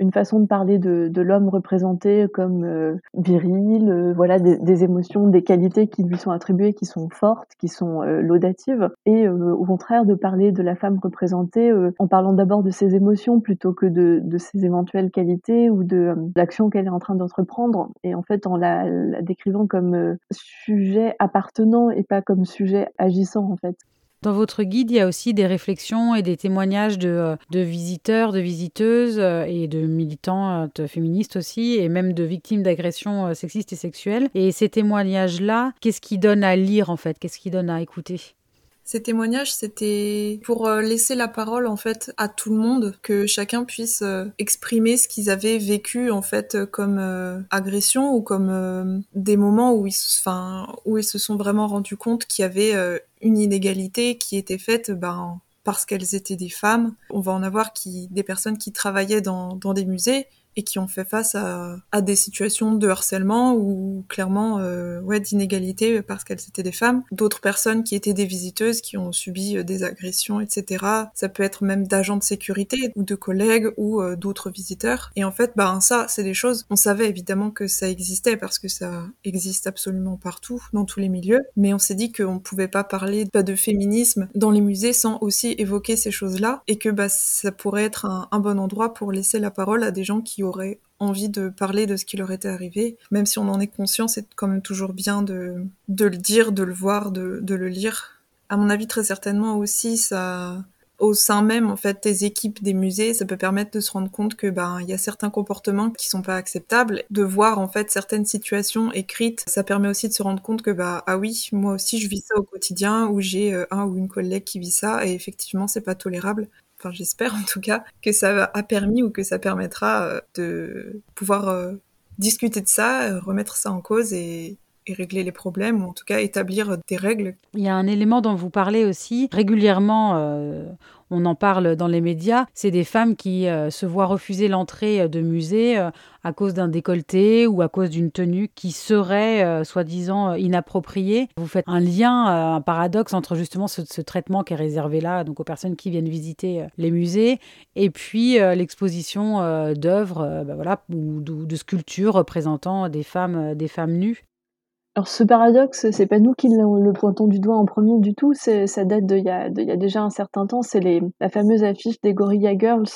une 0.00 0.12
façon 0.12 0.40
de 0.40 0.46
parler 0.46 0.78
de, 0.78 1.08
de 1.08 1.22
l'homme 1.22 1.48
représenté 1.48 2.26
comme 2.32 2.64
euh, 2.64 2.96
viril, 3.14 3.88
euh, 3.88 4.12
voilà 4.14 4.38
des, 4.38 4.82
émotions, 4.82 5.28
des 5.28 5.42
qualités 5.42 5.88
qui 5.88 6.02
lui 6.02 6.16
sont 6.16 6.30
attribuées, 6.30 6.72
qui 6.72 6.86
sont 6.86 7.08
fortes, 7.10 7.50
qui 7.58 7.68
sont 7.68 8.02
euh, 8.02 8.22
laudatives, 8.22 8.88
et 9.04 9.28
au 9.28 9.64
contraire 9.64 10.06
de 10.06 10.14
parler 10.14 10.52
de 10.52 10.62
la 10.62 10.74
femme 10.74 10.98
représentée 11.02 11.72
en 11.98 12.06
parlant 12.06 12.32
d'abord 12.32 12.62
de 12.62 12.70
ses 12.70 12.94
émotions 12.94 13.40
plutôt 13.40 13.72
que 13.72 13.86
de, 13.86 14.20
de 14.22 14.38
ses 14.38 14.64
éventuelles 14.64 15.10
qualités 15.10 15.68
ou 15.68 15.84
de 15.84 16.14
l'action 16.34 16.70
qu'elle 16.70 16.86
est 16.86 16.90
en 16.90 16.98
train 16.98 17.14
d'entreprendre, 17.14 17.90
et 18.02 18.14
en 18.14 18.22
fait 18.22 18.46
en 18.46 18.56
la, 18.56 18.88
la 18.88 19.20
décrivant 19.20 19.66
comme 19.66 20.16
sujet 20.30 21.14
appartenant 21.18 21.90
et 21.90 22.02
pas 22.02 22.22
comme 22.22 22.44
sujet 22.46 22.88
agissant 22.98 23.50
en 23.50 23.56
fait. 23.56 23.76
Dans 24.22 24.34
votre 24.34 24.64
guide, 24.64 24.90
il 24.90 24.98
y 24.98 25.00
a 25.00 25.06
aussi 25.06 25.32
des 25.32 25.46
réflexions 25.46 26.14
et 26.14 26.20
des 26.20 26.36
témoignages 26.36 26.98
de, 26.98 27.08
euh, 27.08 27.36
visiteurs, 27.64 28.32
de 28.32 28.38
visiteuses 28.38 29.18
euh, 29.18 29.44
et 29.48 29.66
de 29.66 29.80
militants 29.80 30.68
euh, 30.78 30.86
féministes 30.86 31.36
aussi, 31.36 31.76
et 31.78 31.88
même 31.88 32.12
de 32.12 32.24
victimes 32.24 32.62
d'agressions 32.62 33.32
sexistes 33.34 33.72
et 33.72 33.76
sexuelles. 33.76 34.28
Et 34.34 34.52
ces 34.52 34.68
témoignages-là, 34.68 35.72
qu'est-ce 35.80 36.02
qui 36.02 36.18
donne 36.18 36.44
à 36.44 36.54
lire 36.54 36.90
en 36.90 36.98
fait? 36.98 37.18
Qu'est-ce 37.18 37.38
qui 37.38 37.50
donne 37.50 37.70
à 37.70 37.80
écouter? 37.80 38.20
Ces 38.84 39.02
témoignages, 39.02 39.54
c'était 39.54 40.40
pour 40.44 40.68
laisser 40.68 41.14
la 41.14 41.28
parole 41.28 41.66
en 41.66 41.76
fait 41.76 42.12
à 42.18 42.28
tout 42.28 42.50
le 42.50 42.56
monde, 42.56 42.96
que 43.02 43.26
chacun 43.26 43.64
puisse 43.64 44.02
exprimer 44.38 44.96
ce 44.96 45.06
qu'ils 45.06 45.30
avaient 45.30 45.58
vécu 45.58 46.10
en 46.10 46.22
fait 46.22 46.58
comme 46.72 47.46
agression 47.50 48.12
ou 48.12 48.20
comme 48.20 49.04
des 49.14 49.36
moments 49.36 49.74
où 49.74 49.86
ils, 49.86 49.94
enfin, 50.18 50.74
où 50.86 50.98
ils 50.98 51.04
se 51.04 51.18
sont 51.18 51.36
vraiment 51.36 51.68
rendus 51.68 51.96
compte 51.96 52.26
qu'il 52.26 52.42
y 52.42 52.46
avait 52.46 52.74
une 53.20 53.38
inégalité 53.38 54.16
qui 54.16 54.36
était 54.36 54.58
faite 54.58 54.90
ben, 54.90 55.40
parce 55.64 55.84
qu'elles 55.84 56.14
étaient 56.14 56.36
des 56.36 56.48
femmes. 56.48 56.94
On 57.10 57.20
va 57.20 57.32
en 57.32 57.42
avoir 57.42 57.72
qui, 57.72 58.08
des 58.08 58.22
personnes 58.22 58.58
qui 58.58 58.72
travaillaient 58.72 59.20
dans, 59.20 59.56
dans 59.56 59.74
des 59.74 59.84
musées 59.84 60.26
et 60.56 60.62
qui 60.62 60.78
ont 60.78 60.88
fait 60.88 61.04
face 61.04 61.34
à, 61.34 61.80
des 62.00 62.16
situations 62.16 62.74
de 62.74 62.88
harcèlement 62.88 63.54
ou 63.54 64.04
clairement 64.08 64.58
euh, 64.58 65.00
ouais 65.00 65.20
d'inégalité 65.20 66.02
parce 66.02 66.24
qu'elles 66.24 66.40
étaient 66.48 66.62
des 66.62 66.72
femmes. 66.72 67.02
D'autres 67.12 67.40
personnes 67.40 67.84
qui 67.84 67.94
étaient 67.94 68.14
des 68.14 68.24
visiteuses 68.24 68.80
qui 68.80 68.96
ont 68.96 69.12
subi 69.12 69.56
euh, 69.56 69.64
des 69.64 69.82
agressions, 69.82 70.40
etc. 70.40 70.84
Ça 71.14 71.28
peut 71.28 71.42
être 71.42 71.64
même 71.64 71.86
d'agents 71.86 72.16
de 72.16 72.22
sécurité 72.22 72.92
ou 72.96 73.02
de 73.02 73.14
collègues 73.14 73.68
ou 73.76 74.00
euh, 74.00 74.16
d'autres 74.16 74.50
visiteurs. 74.50 75.12
Et 75.16 75.24
en 75.24 75.32
fait, 75.32 75.52
ben 75.56 75.80
ça, 75.80 76.06
c'est 76.08 76.24
des 76.24 76.34
choses. 76.34 76.66
On 76.70 76.76
savait 76.76 77.08
évidemment 77.08 77.50
que 77.50 77.66
ça 77.66 77.88
existait 77.88 78.36
parce 78.36 78.58
que 78.58 78.68
ça 78.68 79.04
existe 79.24 79.66
absolument 79.66 80.16
partout 80.16 80.62
dans 80.72 80.84
tous 80.84 81.00
les 81.00 81.08
milieux, 81.08 81.42
mais 81.56 81.74
on 81.74 81.78
s'est 81.78 81.94
dit 81.94 82.12
qu'on 82.12 82.38
pouvait 82.38 82.68
pas 82.68 82.84
parler 82.84 83.26
bah, 83.32 83.42
de 83.42 83.54
féminisme 83.54 84.28
dans 84.34 84.50
les 84.50 84.60
musées 84.60 84.92
sans 84.92 85.18
aussi 85.20 85.54
évoquer 85.58 85.96
ces 85.96 86.10
choses-là 86.10 86.62
et 86.66 86.76
que 86.76 86.88
bah 86.88 87.08
ça 87.08 87.52
pourrait 87.52 87.84
être 87.84 88.06
un 88.06 88.38
bon 88.38 88.58
endroit 88.58 88.94
pour 88.94 89.12
laisser 89.12 89.38
la 89.38 89.50
parole 89.50 89.84
à 89.84 89.90
des 89.90 90.04
gens 90.04 90.20
qui 90.20 90.39
auraient 90.42 90.78
envie 91.00 91.30
de 91.30 91.48
parler 91.48 91.86
de 91.86 91.96
ce 91.96 92.04
qui 92.04 92.16
leur 92.16 92.30
était 92.30 92.48
arrivé. 92.48 92.96
Même 93.10 93.26
si 93.26 93.38
on 93.38 93.48
en 93.48 93.58
est 93.58 93.66
conscient, 93.66 94.06
c'est 94.06 94.26
quand 94.36 94.46
même 94.46 94.62
toujours 94.62 94.92
bien 94.92 95.22
de, 95.22 95.64
de 95.88 96.04
le 96.04 96.16
dire, 96.16 96.52
de 96.52 96.62
le 96.62 96.74
voir, 96.74 97.10
de, 97.10 97.40
le 97.42 97.68
lire. 97.68 98.20
À 98.48 98.56
mon 98.56 98.68
avis, 98.68 98.86
très 98.86 99.04
certainement 99.04 99.56
aussi, 99.56 99.96
ça, 99.96 100.62
au 100.98 101.14
sein 101.14 101.42
même 101.42 101.70
en 101.70 101.76
fait 101.76 102.02
des 102.02 102.24
équipes 102.26 102.62
des 102.62 102.74
musées, 102.74 103.14
ça 103.14 103.24
peut 103.24 103.38
permettre 103.38 103.70
de 103.70 103.80
se 103.80 103.90
rendre 103.90 104.10
compte 104.10 104.34
que 104.34 104.48
ben 104.48 104.78
il 104.82 104.88
y 104.88 104.92
a 104.92 104.98
certains 104.98 105.30
comportements 105.30 105.90
qui 105.90 106.08
sont 106.08 106.20
pas 106.20 106.36
acceptables, 106.36 107.04
de 107.10 107.22
voir 107.22 107.58
en 107.58 107.68
fait 107.68 107.90
certaines 107.90 108.26
situations 108.26 108.92
écrites, 108.92 109.44
ça 109.46 109.64
permet 109.64 109.88
aussi 109.88 110.08
de 110.08 110.12
se 110.12 110.22
rendre 110.22 110.42
compte 110.42 110.62
que 110.62 110.70
bah 110.70 111.02
ah 111.06 111.16
oui, 111.16 111.48
moi 111.52 111.74
aussi 111.74 112.00
je 112.00 112.08
vis 112.08 112.24
ça 112.26 112.36
au 112.36 112.42
quotidien 112.42 113.06
ou 113.08 113.20
j'ai 113.20 113.54
euh, 113.54 113.66
un 113.70 113.84
ou 113.84 113.96
une 113.96 114.08
collègue 114.08 114.44
qui 114.44 114.58
vit 114.58 114.70
ça 114.70 115.06
et 115.06 115.12
effectivement 115.12 115.68
c'est 115.68 115.80
pas 115.80 115.94
tolérable 115.94 116.48
enfin 116.80 116.92
j'espère 116.92 117.34
en 117.34 117.42
tout 117.42 117.60
cas, 117.60 117.84
que 118.02 118.12
ça 118.12 118.44
a 118.44 118.62
permis 118.62 119.02
ou 119.02 119.10
que 119.10 119.22
ça 119.22 119.38
permettra 119.38 120.04
euh, 120.04 120.20
de 120.34 121.02
pouvoir 121.14 121.48
euh, 121.48 121.74
discuter 122.18 122.60
de 122.60 122.68
ça, 122.68 123.04
euh, 123.04 123.20
remettre 123.20 123.56
ça 123.56 123.70
en 123.70 123.80
cause 123.80 124.12
et, 124.12 124.58
régler 124.94 125.22
les 125.22 125.32
problèmes, 125.32 125.84
ou 125.84 125.88
en 125.88 125.92
tout 125.92 126.04
cas 126.04 126.20
établir 126.20 126.78
des 126.88 126.96
règles. 126.96 127.36
Il 127.54 127.60
y 127.60 127.68
a 127.68 127.74
un 127.74 127.86
élément 127.86 128.20
dont 128.20 128.34
vous 128.34 128.50
parlez 128.50 128.84
aussi 128.84 129.28
régulièrement 129.32 130.16
on 131.10 131.24
en 131.24 131.34
parle 131.34 131.76
dans 131.76 131.88
les 131.88 132.00
médias, 132.00 132.46
c'est 132.54 132.70
des 132.70 132.84
femmes 132.84 133.16
qui 133.16 133.48
euh, 133.48 133.70
se 133.70 133.84
voient 133.84 134.06
refuser 134.06 134.48
l'entrée 134.48 135.02
euh, 135.02 135.08
de 135.08 135.20
musées 135.20 135.76
euh, 135.76 135.90
à 136.22 136.32
cause 136.32 136.54
d'un 136.54 136.68
décolleté 136.68 137.46
ou 137.46 137.62
à 137.62 137.68
cause 137.68 137.90
d'une 137.90 138.12
tenue 138.12 138.48
qui 138.54 138.70
serait 138.70 139.64
soi-disant 139.64 140.34
inappropriée. 140.34 141.28
Vous 141.38 141.46
faites 141.46 141.64
un 141.66 141.80
lien, 141.80 142.56
un 142.56 142.60
paradoxe 142.60 143.14
entre 143.14 143.36
justement 143.36 143.68
ce, 143.68 144.00
traitement 144.02 144.44
qui 144.44 144.52
est 144.52 144.56
réservé 144.56 145.00
là, 145.00 145.24
donc 145.24 145.40
aux 145.40 145.44
personnes 145.44 145.76
qui 145.76 145.88
viennent 145.88 146.10
visiter 146.10 146.66
les 146.76 146.90
musées, 146.90 147.38
et 147.74 147.88
puis 147.88 148.34
l'exposition 148.34 149.72
d'œuvres, 149.72 150.44
bah 150.46 150.54
voilà, 150.56 150.82
ou 150.92 151.22
de, 151.22 151.56
sculptures 151.56 152.12
représentant 152.12 152.90
des 152.90 153.02
femmes, 153.02 153.54
des 153.54 153.68
femmes 153.68 153.96
nues. 153.96 154.26
Alors 154.96 155.06
ce 155.06 155.22
paradoxe, 155.22 155.86
c'est 155.92 156.06
pas 156.06 156.18
nous 156.18 156.32
qui 156.32 156.48
le 156.48 156.92
pointons 156.92 157.28
du 157.28 157.38
doigt 157.38 157.56
en 157.56 157.64
premier 157.64 157.98
du 158.00 158.14
tout, 158.14 158.34
ça 158.34 158.84
date 158.84 159.06
d'il 159.06 159.18
y 159.18 159.22
y 159.22 159.70
a 159.70 159.76
déjà 159.76 160.02
un 160.02 160.10
certain 160.10 160.46
temps, 160.46 160.62
c'est 160.62 160.80
la 161.20 161.28
fameuse 161.28 161.62
affiche 161.62 162.00
des 162.02 162.12
Gorilla 162.12 162.58
Girls 162.58 162.88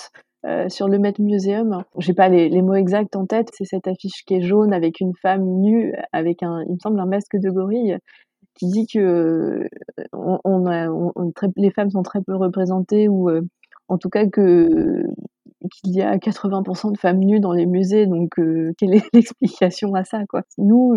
euh, 0.44 0.68
sur 0.68 0.88
le 0.88 0.98
Met 0.98 1.14
Museum. 1.20 1.84
J'ai 1.98 2.12
pas 2.12 2.28
les, 2.28 2.62
mots 2.62 2.74
exacts 2.74 3.14
en 3.16 3.26
tête, 3.26 3.48
c'est 3.52 3.64
cette 3.64 3.86
affiche 3.86 4.24
qui 4.26 4.34
est 4.34 4.42
jaune 4.42 4.72
avec 4.72 5.00
une 5.00 5.12
femme 5.22 5.44
nue 5.60 5.94
avec 6.12 6.42
un, 6.42 6.64
il 6.66 6.74
me 6.74 6.78
semble, 6.78 6.98
un 6.98 7.06
masque 7.06 7.36
de 7.36 7.50
gorille 7.50 7.96
qui 8.54 8.66
dit 8.66 8.86
que 8.86 8.98
euh, 8.98 9.68
les 11.56 11.70
femmes 11.70 11.90
sont 11.90 12.02
très 12.02 12.20
peu 12.22 12.36
représentées 12.36 13.08
ou 13.08 13.30
euh, 13.30 13.42
en 13.88 13.98
tout 13.98 14.08
cas 14.10 14.26
que 14.26 15.04
qu'il 15.72 15.94
y 15.94 16.02
a 16.02 16.18
80% 16.18 16.92
de 16.92 16.98
femmes 16.98 17.20
nues 17.20 17.40
dans 17.40 17.52
les 17.52 17.66
musées, 17.66 18.06
donc 18.06 18.38
euh, 18.38 18.72
quelle 18.78 18.94
est 18.94 19.04
l'explication 19.14 19.94
à 19.94 20.04
ça 20.04 20.24
quoi? 20.28 20.42
Nous, 20.58 20.94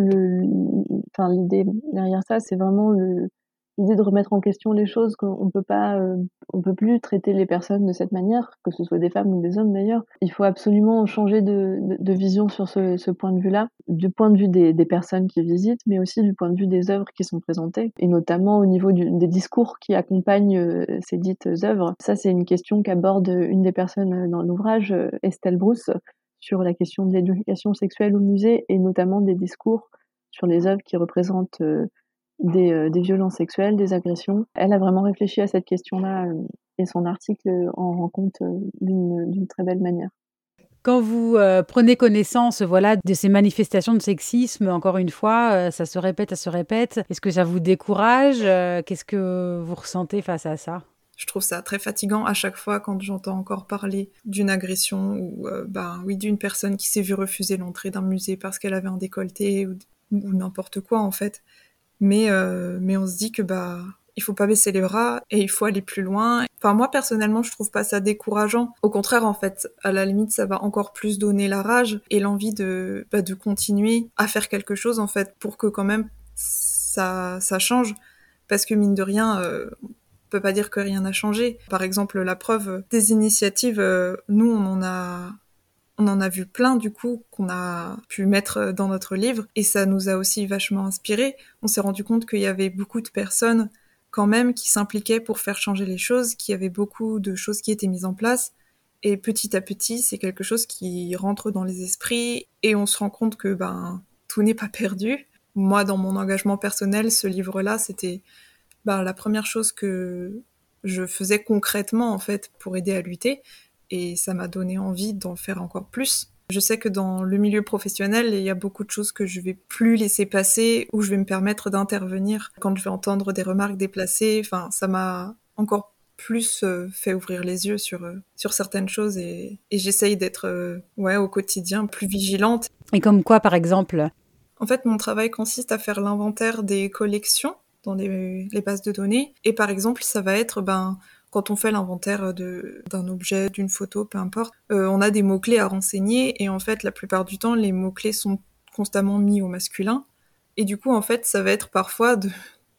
l'idée 1.29 1.65
derrière 1.93 2.21
ça, 2.27 2.39
c'est 2.39 2.55
vraiment 2.55 2.89
le, 2.91 3.29
l'idée 3.77 3.95
de 3.95 4.01
remettre 4.01 4.33
en 4.33 4.39
question 4.39 4.71
les 4.71 4.85
choses, 4.85 5.15
qu'on 5.15 5.49
peut 5.51 5.61
pas, 5.61 5.97
euh, 5.99 6.17
on 6.53 6.61
peut 6.61 6.73
plus 6.73 6.99
traiter 6.99 7.33
les 7.33 7.45
personnes 7.45 7.85
de 7.85 7.93
cette 7.93 8.11
manière, 8.11 8.51
que 8.63 8.71
ce 8.71 8.83
soit 8.83 8.99
des 8.99 9.09
femmes 9.09 9.33
ou 9.33 9.41
des 9.41 9.57
hommes 9.57 9.73
d'ailleurs. 9.73 10.03
Il 10.21 10.31
faut 10.31 10.43
absolument 10.43 11.05
changer 11.05 11.41
de, 11.41 11.79
de, 11.99 12.13
vision 12.13 12.49
sur 12.49 12.67
ce, 12.67 12.97
ce, 12.97 13.11
point 13.11 13.31
de 13.31 13.39
vue-là, 13.39 13.69
du 13.87 14.09
point 14.09 14.29
de 14.29 14.37
vue 14.37 14.47
des, 14.47 14.73
des, 14.73 14.85
personnes 14.85 15.27
qui 15.27 15.41
visitent, 15.41 15.81
mais 15.85 15.99
aussi 15.99 16.21
du 16.21 16.33
point 16.33 16.49
de 16.49 16.59
vue 16.59 16.67
des 16.67 16.89
œuvres 16.89 17.05
qui 17.15 17.23
sont 17.23 17.39
présentées, 17.39 17.93
et 17.99 18.07
notamment 18.07 18.57
au 18.57 18.65
niveau 18.65 18.91
des 18.91 19.27
discours 19.27 19.77
qui 19.79 19.93
accompagnent 19.93 20.57
euh, 20.57 20.85
ces 21.05 21.17
dites 21.17 21.47
œuvres. 21.63 21.93
Ça, 21.99 22.15
c'est 22.15 22.31
une 22.31 22.45
question 22.45 22.81
qu'aborde 22.81 23.27
une 23.27 23.61
des 23.61 23.71
personnes 23.71 24.29
dans 24.29 24.41
l'ouvrage, 24.41 24.91
euh, 24.91 25.09
Estelle 25.21 25.57
Brousse, 25.57 25.89
sur 26.39 26.63
la 26.63 26.73
question 26.73 27.05
de 27.05 27.13
l'éducation 27.13 27.73
sexuelle 27.73 28.15
au 28.15 28.19
musée, 28.19 28.65
et 28.69 28.79
notamment 28.79 29.21
des 29.21 29.35
discours 29.35 29.89
sur 30.31 30.47
les 30.47 30.67
œuvres 30.67 30.81
qui 30.85 30.97
représentent 30.97 31.61
des, 32.39 32.89
des, 32.89 33.01
violences 33.01 33.35
sexuelles, 33.35 33.75
des 33.75 33.93
agressions. 33.93 34.45
Elle 34.55 34.73
a 34.73 34.77
vraiment 34.77 35.01
réfléchi 35.01 35.41
à 35.41 35.47
cette 35.47 35.65
question-là 35.65 36.27
et 36.77 36.85
son 36.85 37.05
article 37.05 37.49
en 37.75 37.93
rend 37.93 38.09
compte 38.09 38.37
d'une 38.81 39.47
très 39.47 39.63
belle 39.63 39.79
manière. 39.79 40.09
Quand 40.83 41.01
vous 41.01 41.37
prenez 41.67 41.95
connaissance 41.95 42.61
voilà, 42.61 42.95
de 42.95 43.13
ces 43.13 43.29
manifestations 43.29 43.93
de 43.93 44.01
sexisme, 44.01 44.69
encore 44.69 44.97
une 44.97 45.09
fois, 45.09 45.71
ça 45.71 45.85
se 45.85 45.99
répète, 45.99 46.29
ça 46.29 46.35
se 46.35 46.49
répète, 46.49 47.01
est-ce 47.09 47.19
que 47.19 47.31
ça 47.31 47.43
vous 47.43 47.59
décourage 47.59 48.39
Qu'est-ce 48.85 49.03
que 49.03 49.59
vous 49.63 49.75
ressentez 49.75 50.21
face 50.21 50.45
à 50.45 50.55
ça? 50.55 50.83
Je 51.17 51.25
trouve 51.25 51.41
ça 51.41 51.63
très 51.63 51.79
fatigant 51.79 52.25
à 52.25 52.35
chaque 52.35 52.55
fois 52.55 52.79
quand 52.79 53.01
j'entends 53.01 53.39
encore 53.39 53.65
parler 53.65 54.11
d'une 54.23 54.51
agression 54.51 55.15
ou 55.15 55.47
bah 55.67 55.99
oui 56.05 56.15
d'une 56.15 56.37
personne 56.37 56.77
qui 56.77 56.87
s'est 56.89 57.01
vue 57.01 57.15
refuser 57.15 57.57
l'entrée 57.57 57.89
d'un 57.89 58.01
musée 58.01 58.37
parce 58.37 58.59
qu'elle 58.59 58.75
avait 58.75 58.87
un 58.87 58.97
décolleté 58.97 59.65
ou, 59.65 59.75
n'importe 60.11 60.79
quoi 60.79 61.01
en 61.01 61.11
fait. 61.11 61.43
Mais 61.99 62.29
mais 62.79 62.97
on 62.97 63.07
se 63.07 63.17
dit 63.17 63.31
que 63.31 63.41
bah 63.41 63.79
il 64.17 64.23
faut 64.23 64.33
pas 64.33 64.47
baisser 64.47 64.71
les 64.71 64.81
bras 64.81 65.21
et 65.29 65.39
il 65.39 65.49
faut 65.49 65.65
aller 65.65 65.81
plus 65.81 66.01
loin. 66.01 66.45
Enfin 66.57 66.73
moi 66.73 66.89
personnellement 66.89 67.43
je 67.43 67.51
trouve 67.51 67.69
pas 67.69 67.83
ça 67.83 67.99
décourageant. 67.99 68.73
Au 68.81 68.89
contraire 68.89 69.25
en 69.25 69.35
fait, 69.35 69.71
à 69.83 69.91
la 69.91 70.05
limite 70.05 70.31
ça 70.31 70.45
va 70.45 70.61
encore 70.63 70.91
plus 70.91 71.19
donner 71.19 71.47
la 71.47 71.61
rage 71.61 72.01
et 72.09 72.19
l'envie 72.19 72.53
de 72.53 73.07
bah, 73.11 73.21
de 73.21 73.35
continuer 73.35 74.09
à 74.17 74.27
faire 74.27 74.49
quelque 74.49 74.75
chose 74.75 74.99
en 74.99 75.07
fait 75.07 75.35
pour 75.39 75.57
que 75.57 75.67
quand 75.67 75.83
même 75.83 76.09
ça 76.35 77.37
ça 77.39 77.59
change 77.59 77.93
parce 78.47 78.65
que 78.65 78.73
mine 78.73 78.95
de 78.95 79.03
rien 79.03 79.39
euh, 79.39 79.69
on 79.83 79.89
peut 80.31 80.41
pas 80.41 80.51
dire 80.51 80.71
que 80.71 80.79
rien 80.79 81.01
n'a 81.01 81.13
changé. 81.13 81.59
Par 81.69 81.83
exemple 81.83 82.19
la 82.19 82.35
preuve 82.35 82.83
des 82.89 83.11
initiatives 83.11 83.79
euh, 83.79 84.17
nous 84.29 84.51
on 84.51 84.65
en 84.65 84.81
a 84.81 85.29
on 85.97 86.07
en 86.07 86.21
a 86.21 86.29
vu 86.29 86.45
plein 86.45 86.75
du 86.75 86.91
coup 86.91 87.23
qu'on 87.31 87.49
a 87.49 87.97
pu 88.07 88.25
mettre 88.25 88.71
dans 88.71 88.87
notre 88.87 89.15
livre 89.15 89.47
et 89.55 89.63
ça 89.63 89.85
nous 89.85 90.09
a 90.09 90.15
aussi 90.15 90.45
vachement 90.45 90.85
inspiré. 90.85 91.35
On 91.61 91.67
s'est 91.67 91.81
rendu 91.81 92.03
compte 92.03 92.27
qu'il 92.27 92.39
y 92.39 92.45
avait 92.45 92.69
beaucoup 92.69 93.01
de 93.01 93.09
personnes 93.09 93.69
quand 94.11 94.27
même 94.27 94.53
qui 94.53 94.69
s'impliquaient 94.69 95.19
pour 95.19 95.39
faire 95.39 95.57
changer 95.57 95.85
les 95.85 95.97
choses, 95.97 96.35
qu'il 96.35 96.53
y 96.53 96.55
avait 96.55 96.69
beaucoup 96.69 97.19
de 97.19 97.35
choses 97.35 97.61
qui 97.61 97.71
étaient 97.71 97.87
mises 97.87 98.05
en 98.05 98.13
place. 98.13 98.53
Et 99.03 99.17
petit 99.17 99.55
à 99.55 99.61
petit, 99.61 99.99
c'est 99.99 100.17
quelque 100.17 100.43
chose 100.43 100.65
qui 100.65 101.15
rentre 101.15 101.51
dans 101.51 101.63
les 101.63 101.83
esprits 101.83 102.47
et 102.63 102.75
on 102.75 102.85
se 102.85 102.97
rend 102.97 103.09
compte 103.09 103.35
que 103.35 103.53
ben 103.53 104.03
tout 104.27 104.43
n'est 104.43 104.55
pas 104.55 104.69
perdu. 104.69 105.27
Moi, 105.55 105.83
dans 105.83 105.97
mon 105.97 106.15
engagement 106.15 106.57
personnel, 106.57 107.11
ce 107.11 107.27
livre-là, 107.27 107.77
c'était 107.79 108.21
ben, 108.85 109.01
la 109.01 109.13
première 109.13 109.45
chose 109.45 109.71
que 109.71 110.41
je 110.83 111.05
faisais 111.05 111.43
concrètement 111.43 112.13
en 112.13 112.19
fait 112.19 112.51
pour 112.59 112.77
aider 112.77 112.93
à 112.93 113.01
lutter 113.01 113.41
et 113.91 114.15
ça 114.15 114.33
m'a 114.33 114.47
donné 114.47 114.77
envie 114.77 115.13
d'en 115.13 115.35
faire 115.35 115.61
encore 115.61 115.87
plus. 115.87 116.31
Je 116.49 116.61
sais 116.61 116.77
que 116.77 116.87
dans 116.87 117.23
le 117.23 117.37
milieu 117.37 117.61
professionnel, 117.61 118.33
il 118.33 118.41
y 118.41 118.49
a 118.49 118.55
beaucoup 118.55 118.85
de 118.85 118.91
choses 118.91 119.11
que 119.11 119.25
je 119.25 119.41
vais 119.41 119.53
plus 119.53 119.97
laisser 119.97 120.25
passer 120.25 120.87
ou 120.93 121.01
je 121.01 121.09
vais 121.09 121.17
me 121.17 121.25
permettre 121.25 121.69
d'intervenir 121.69 122.51
quand 122.61 122.75
je 122.77 122.83
vais 122.83 122.89
entendre 122.89 123.33
des 123.33 123.43
remarques 123.43 123.75
déplacées. 123.75 124.41
Enfin, 124.45 124.69
ça 124.71 124.87
m'a 124.87 125.35
encore 125.57 125.93
plus 126.15 126.63
euh, 126.63 126.87
fait 126.91 127.13
ouvrir 127.13 127.43
les 127.43 127.67
yeux 127.67 127.77
sur, 127.77 128.03
euh, 128.03 128.15
sur 128.35 128.53
certaines 128.53 128.89
choses 128.89 129.17
et, 129.17 129.59
j'essaye 129.71 130.15
d'être 130.15 130.47
euh, 130.47 130.79
ouais, 130.95 131.17
au 131.17 131.27
quotidien 131.27 131.85
plus 131.85 132.07
vigilante. 132.07 132.69
Et 132.93 133.01
comme 133.01 133.23
quoi, 133.23 133.39
par 133.39 133.53
exemple? 133.53 134.09
En 134.59 134.65
fait, 134.65 134.85
mon 134.85 134.97
travail 134.97 135.29
consiste 135.29 135.71
à 135.71 135.77
faire 135.77 135.99
l'inventaire 135.99 136.63
des 136.63 136.89
collections 136.89 137.55
dans 137.83 137.93
les, 137.93 138.47
les, 138.51 138.61
bases 138.61 138.81
de 138.81 138.91
données. 138.91 139.33
Et 139.43 139.53
par 139.53 139.69
exemple, 139.69 140.01
ça 140.03 140.21
va 140.21 140.37
être 140.37 140.61
ben, 140.61 140.97
quand 141.29 141.49
on 141.49 141.55
fait 141.55 141.71
l'inventaire 141.71 142.33
d'un 142.33 143.07
objet, 143.07 143.49
d'une 143.49 143.69
photo, 143.69 144.05
peu 144.05 144.17
importe, 144.17 144.53
euh, 144.71 144.87
on 144.87 145.01
a 145.01 145.11
des 145.11 145.23
mots-clés 145.23 145.59
à 145.59 145.67
renseigner 145.67 146.41
et 146.41 146.49
en 146.49 146.59
fait, 146.59 146.83
la 146.83 146.91
plupart 146.91 147.25
du 147.25 147.37
temps, 147.37 147.55
les 147.55 147.71
mots-clés 147.71 148.13
sont 148.13 148.39
constamment 148.73 149.17
mis 149.17 149.41
au 149.41 149.47
masculin. 149.47 150.05
Et 150.55 150.65
du 150.65 150.77
coup, 150.77 150.93
en 150.93 151.01
fait, 151.01 151.25
ça 151.25 151.43
va 151.43 151.51
être 151.51 151.69
parfois 151.69 152.15
de, 152.15 152.29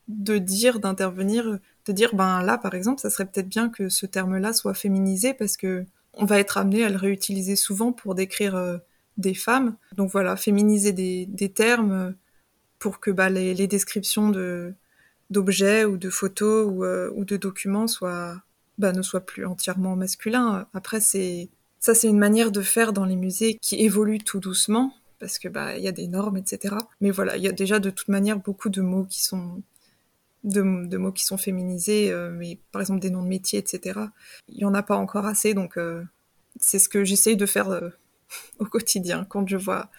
de 0.09 0.39
dire, 0.39 0.81
d'intervenir, 0.81 1.59
de 1.87 1.93
dire, 1.93 2.15
ben 2.15 2.43
là, 2.43 2.59
par 2.59 2.75
exemple, 2.75 3.01
ça 3.01 3.11
serait 3.11 3.27
peut-être 3.27 3.49
bien 3.49 3.69
que 3.69 3.89
ce 3.89 4.07
terme-là 4.07 4.53
soit 4.53 4.75
féminisé 4.75 5.35
parce 5.35 5.57
que 5.57 5.85
on 6.15 6.25
va 6.25 6.41
être 6.41 6.57
amené 6.57 6.85
à 6.85 6.89
le 6.89 6.97
réutiliser 6.97 7.55
souvent 7.55 7.93
pour 7.93 8.15
décrire 8.15 8.57
euh, 8.57 8.79
des 9.19 9.35
femmes. 9.35 9.77
Donc 9.95 10.11
voilà, 10.11 10.37
féminiser 10.37 10.93
des, 10.93 11.27
des 11.27 11.51
termes 11.51 12.15
pour 12.79 12.99
que 12.99 13.11
bah, 13.11 13.31
les, 13.31 13.55
les 13.55 13.67
descriptions 13.67 14.31
de, 14.31 14.75
d'objets 15.31 15.85
ou 15.85 15.97
de 15.97 16.11
photos 16.11 16.67
ou, 16.71 16.85
euh, 16.85 17.11
ou 17.15 17.25
de 17.25 17.37
documents 17.37 17.87
soit, 17.87 18.43
bah, 18.79 18.93
ne 18.93 19.03
soit 19.03 19.21
plus 19.21 19.45
entièrement 19.47 19.97
masculin. 19.97 20.67
Après, 20.75 21.01
c'est 21.01 21.51
ça, 21.81 21.95
c'est 21.95 22.09
une 22.09 22.19
manière 22.19 22.51
de 22.51 22.61
faire 22.61 22.93
dans 22.93 23.05
les 23.05 23.17
musées 23.17 23.59
qui 23.61 23.77
évolue 23.83 24.19
tout 24.19 24.41
doucement 24.41 24.93
parce 25.21 25.39
que 25.39 25.49
bah 25.49 25.77
il 25.77 25.83
y 25.83 25.89
a 25.89 25.93
des 25.93 26.09
normes, 26.09 26.37
etc. 26.37 26.77
Mais 27.01 27.11
voilà, 27.11 27.37
il 27.37 27.43
y 27.43 27.49
a 27.49 27.53
déjà 27.53 27.79
de 27.79 27.91
toute 27.91 28.09
manière 28.09 28.39
beaucoup 28.39 28.69
de 28.69 28.81
mots 28.81 29.05
qui 29.05 29.23
sont 29.23 29.63
de, 30.45 30.87
de 30.87 30.97
mots 30.97 31.13
qui 31.13 31.25
sont 31.25 31.37
féminisés, 31.37 32.13
euh, 32.13 32.31
mais 32.31 32.59
par 32.73 32.81
exemple 32.81 33.01
des 33.01 33.11
noms 33.11 33.23
de 33.23 33.29
métiers, 33.29 33.59
etc. 33.59 34.01
Il 34.49 34.59
y 34.59 34.65
en 34.65 34.75
a 34.75 34.83
pas 34.83 34.97
encore 34.97 35.27
assez, 35.27 35.55
donc 35.55 35.77
euh, 35.77 36.03
c'est 36.61 36.79
ce 36.79 36.89
que 36.89 37.05
j'essaye 37.05 37.37
de 37.37 37.47
faire 37.47 37.81
au 38.59 38.65
quotidien 38.65 39.25
quand 39.25 39.47
je 39.49 39.57
vois 39.57 39.91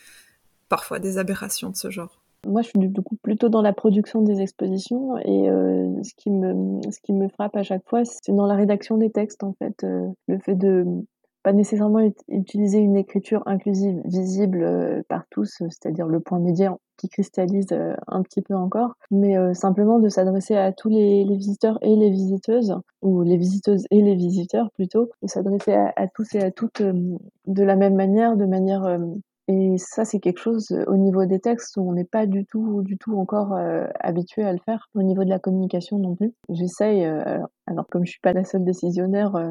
parfois 0.70 1.00
des 1.00 1.18
aberrations 1.18 1.70
de 1.70 1.76
ce 1.76 1.90
genre. 1.90 2.19
Moi, 2.48 2.62
je 2.62 2.70
suis 2.70 2.80
du 2.80 3.02
coup 3.02 3.18
plutôt 3.22 3.50
dans 3.50 3.62
la 3.62 3.74
production 3.74 4.22
des 4.22 4.42
expositions 4.42 5.18
et 5.18 5.50
euh, 5.50 6.02
ce 6.04 6.14
qui 6.16 6.30
me 6.30 6.80
ce 6.90 7.00
qui 7.02 7.12
me 7.12 7.28
frappe 7.28 7.56
à 7.58 7.64
chaque 7.64 7.88
fois, 7.88 8.04
c'est 8.06 8.34
dans 8.34 8.46
la 8.46 8.56
rédaction 8.56 8.98
des 8.98 9.12
textes 9.12 9.44
en 9.44 9.54
fait, 9.54 9.84
euh, 9.84 10.08
le 10.28 10.40
fait 10.40 10.56
de 10.56 10.86
pas 11.44 11.52
nécessairement 11.54 12.00
utiliser 12.28 12.80
une 12.80 12.98
écriture 12.98 13.44
inclusive, 13.46 14.02
visible 14.06 14.64
euh, 14.64 15.02
par 15.10 15.24
tous, 15.30 15.64
c'est-à-dire 15.70 16.08
le 16.08 16.20
point 16.22 16.40
média 16.40 16.76
qui 16.98 17.08
cristallise 17.10 17.68
un 18.08 18.22
petit 18.24 18.42
peu 18.42 18.56
encore, 18.56 18.94
mais 19.10 19.38
simplement 19.54 20.00
de 20.00 20.10
s'adresser 20.10 20.58
à 20.58 20.74
tous 20.74 20.90
les, 20.90 21.24
les, 21.24 21.38
visiteurs 21.38 21.78
et 21.82 21.96
les 21.96 22.10
visiteuses, 22.10 22.76
ou 23.02 23.22
les 23.22 23.38
visiteuses 23.38 23.86
et 23.90 24.02
les 24.02 24.16
visiteurs 24.16 24.70
plutôt, 24.72 25.10
de 25.22 25.30
s'adresser 25.30 25.72
à, 25.72 25.94
à, 25.96 26.08
tous 26.08 26.36
et 26.36 26.42
à 26.42 26.52
toutes 26.52 26.82
de 26.82 27.64
la 27.64 27.78
même 27.78 27.96
manière, 27.96 28.36
de 28.36 28.46
manière 28.46 29.00
et 29.52 29.80
ça, 29.80 30.06
c'est 30.06 30.20
quelque 30.20 30.38
chose 30.40 30.72
au 30.86 30.96
niveau 30.96 31.26
des 31.26 31.40
textes 31.40 31.76
où 31.78 31.90
on 31.90 31.94
n'est 31.94 32.06
pas 32.06 32.28
du 32.28 32.46
tout, 32.46 32.84
du 32.84 33.00
tout 33.00 33.18
encore 33.18 33.54
euh, 33.54 33.88
habitué 34.00 34.44
à 34.44 34.54
le 34.54 34.60
faire. 34.64 34.90
Au 34.94 35.02
niveau 35.02 35.24
de 35.24 35.30
la 35.30 35.40
communication 35.40 35.98
non 35.98 36.16
plus. 36.16 36.36
J'essaye, 36.50 37.04
euh, 37.04 37.40
alors, 37.66 37.88
comme 37.88 38.06
je 38.06 38.12
suis 38.12 38.20
pas 38.20 38.34
la 38.34 38.44
seule 38.44 38.64
décisionnaire, 38.64 39.36
euh, 39.36 39.50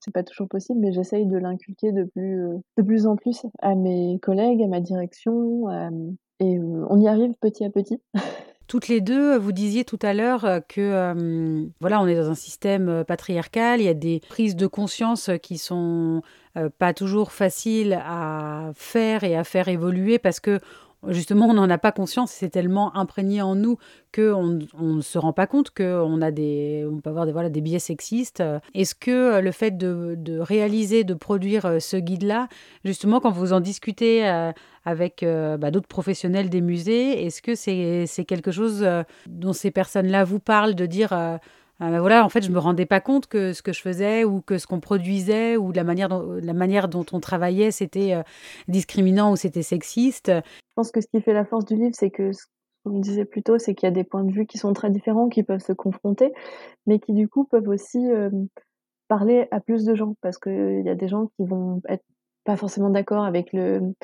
c'est 0.00 0.12
pas 0.12 0.24
toujours 0.24 0.48
possible, 0.48 0.80
mais 0.80 0.92
j'essaye 0.92 1.24
de 1.26 1.36
l'inculquer 1.36 1.92
de 1.92 2.02
plus, 2.02 2.48
de 2.78 2.82
plus 2.82 3.06
en 3.06 3.14
plus 3.14 3.46
à 3.60 3.76
mes 3.76 4.18
collègues, 4.20 4.60
à 4.62 4.66
ma 4.66 4.80
direction, 4.80 5.68
et 6.40 6.60
on 6.60 7.00
y 7.00 7.08
arrive 7.08 7.34
petit 7.40 7.64
à 7.64 7.70
petit. 7.70 8.00
Toutes 8.68 8.88
les 8.88 9.00
deux, 9.00 9.36
vous 9.36 9.52
disiez 9.52 9.84
tout 9.84 9.98
à 10.02 10.12
l'heure 10.14 10.60
que 10.68 11.66
voilà, 11.80 12.00
on 12.00 12.06
est 12.06 12.14
dans 12.14 12.30
un 12.30 12.34
système 12.34 13.02
patriarcal, 13.06 13.80
il 13.80 13.84
y 13.84 13.88
a 13.88 13.94
des 13.94 14.20
prises 14.28 14.56
de 14.56 14.66
conscience 14.66 15.30
qui 15.42 15.56
sont 15.58 16.22
pas 16.78 16.92
toujours 16.92 17.32
faciles 17.32 17.98
à 18.04 18.70
faire 18.74 19.24
et 19.24 19.36
à 19.36 19.44
faire 19.44 19.68
évoluer 19.68 20.18
parce 20.18 20.38
que 20.38 20.60
justement, 21.06 21.46
on 21.46 21.54
n'en 21.54 21.70
a 21.70 21.78
pas 21.78 21.92
conscience, 21.92 22.32
c'est 22.32 22.48
tellement 22.48 22.94
imprégné 22.96 23.40
en 23.40 23.54
nous 23.54 23.78
qu'on 24.14 24.58
on 24.78 24.94
ne 24.94 25.00
se 25.00 25.18
rend 25.18 25.32
pas 25.32 25.46
compte 25.46 25.70
qu'on 25.70 26.20
a 26.22 26.30
des, 26.30 26.86
on 26.90 27.00
peut 27.00 27.10
avoir 27.10 27.26
des, 27.26 27.32
voilà, 27.32 27.50
des 27.50 27.60
biais 27.60 27.78
sexistes. 27.78 28.42
Est-ce 28.74 28.94
que 28.94 29.10
euh, 29.10 29.40
le 29.40 29.52
fait 29.52 29.76
de, 29.76 30.38
réaliser, 30.40 31.04
de 31.04 31.14
produire 31.14 31.66
euh, 31.66 31.78
ce 31.78 31.96
guide-là, 31.96 32.48
justement, 32.84 33.20
quand 33.20 33.30
vous 33.30 33.52
en 33.52 33.60
discutez 33.60 34.28
euh, 34.28 34.52
avec 34.84 35.22
bah, 35.22 35.70
d'autres 35.70 35.88
professionnels 35.88 36.48
des 36.48 36.62
musées, 36.62 37.26
est-ce 37.26 37.42
que 37.42 37.54
c'est 37.54 38.24
quelque 38.24 38.50
chose 38.50 38.88
dont 39.26 39.52
ces 39.52 39.70
personnes-là 39.70 40.24
vous 40.24 40.38
parlent, 40.38 40.74
de 40.74 40.86
dire 40.86 41.12
ah 41.80 41.90
ben 41.90 42.00
voilà, 42.00 42.24
en 42.24 42.28
fait, 42.28 42.42
je 42.42 42.50
me 42.50 42.58
rendais 42.58 42.86
pas 42.86 43.00
compte 43.00 43.28
que 43.28 43.52
ce 43.52 43.62
que 43.62 43.72
je 43.72 43.80
faisais 43.80 44.24
ou 44.24 44.40
que 44.40 44.58
ce 44.58 44.66
qu'on 44.66 44.80
produisait 44.80 45.56
ou 45.56 45.70
la 45.70 45.84
manière 45.84 46.08
dont, 46.08 46.32
la 46.42 46.52
manière 46.52 46.88
dont 46.88 47.06
on 47.12 47.20
travaillait, 47.20 47.70
c'était 47.70 48.14
euh, 48.14 48.22
discriminant 48.66 49.32
ou 49.32 49.36
c'était 49.36 49.62
sexiste. 49.62 50.28
Je 50.28 50.74
pense 50.74 50.90
que 50.90 51.00
ce 51.00 51.06
qui 51.06 51.20
fait 51.20 51.32
la 51.32 51.44
force 51.44 51.64
du 51.64 51.76
livre, 51.76 51.94
c'est 51.94 52.10
que 52.10 52.32
ce 52.32 52.46
qu'on 52.84 52.98
disait 52.98 53.24
plus 53.24 53.44
tôt, 53.44 53.58
c'est 53.58 53.76
qu'il 53.76 53.86
y 53.86 53.92
a 53.92 53.94
des 53.94 54.02
points 54.02 54.24
de 54.24 54.32
vue 54.32 54.46
qui 54.46 54.58
sont 54.58 54.72
très 54.72 54.90
différents, 54.90 55.28
qui 55.28 55.44
peuvent 55.44 55.64
se 55.64 55.72
confronter, 55.72 56.32
mais 56.86 56.98
qui 56.98 57.12
du 57.12 57.28
coup 57.28 57.44
peuvent 57.44 57.68
aussi 57.68 58.10
euh, 58.10 58.30
parler 59.06 59.46
à 59.52 59.60
plus 59.60 59.84
de 59.84 59.94
gens 59.94 60.14
parce 60.20 60.38
qu'il 60.38 60.82
y 60.84 60.90
a 60.90 60.96
des 60.96 61.08
gens 61.08 61.26
qui 61.36 61.46
vont 61.46 61.80
être 61.88 62.04
pas 62.42 62.56
forcément 62.56 62.90
d'accord 62.90 63.24
avec 63.24 63.52
le, 63.52 63.94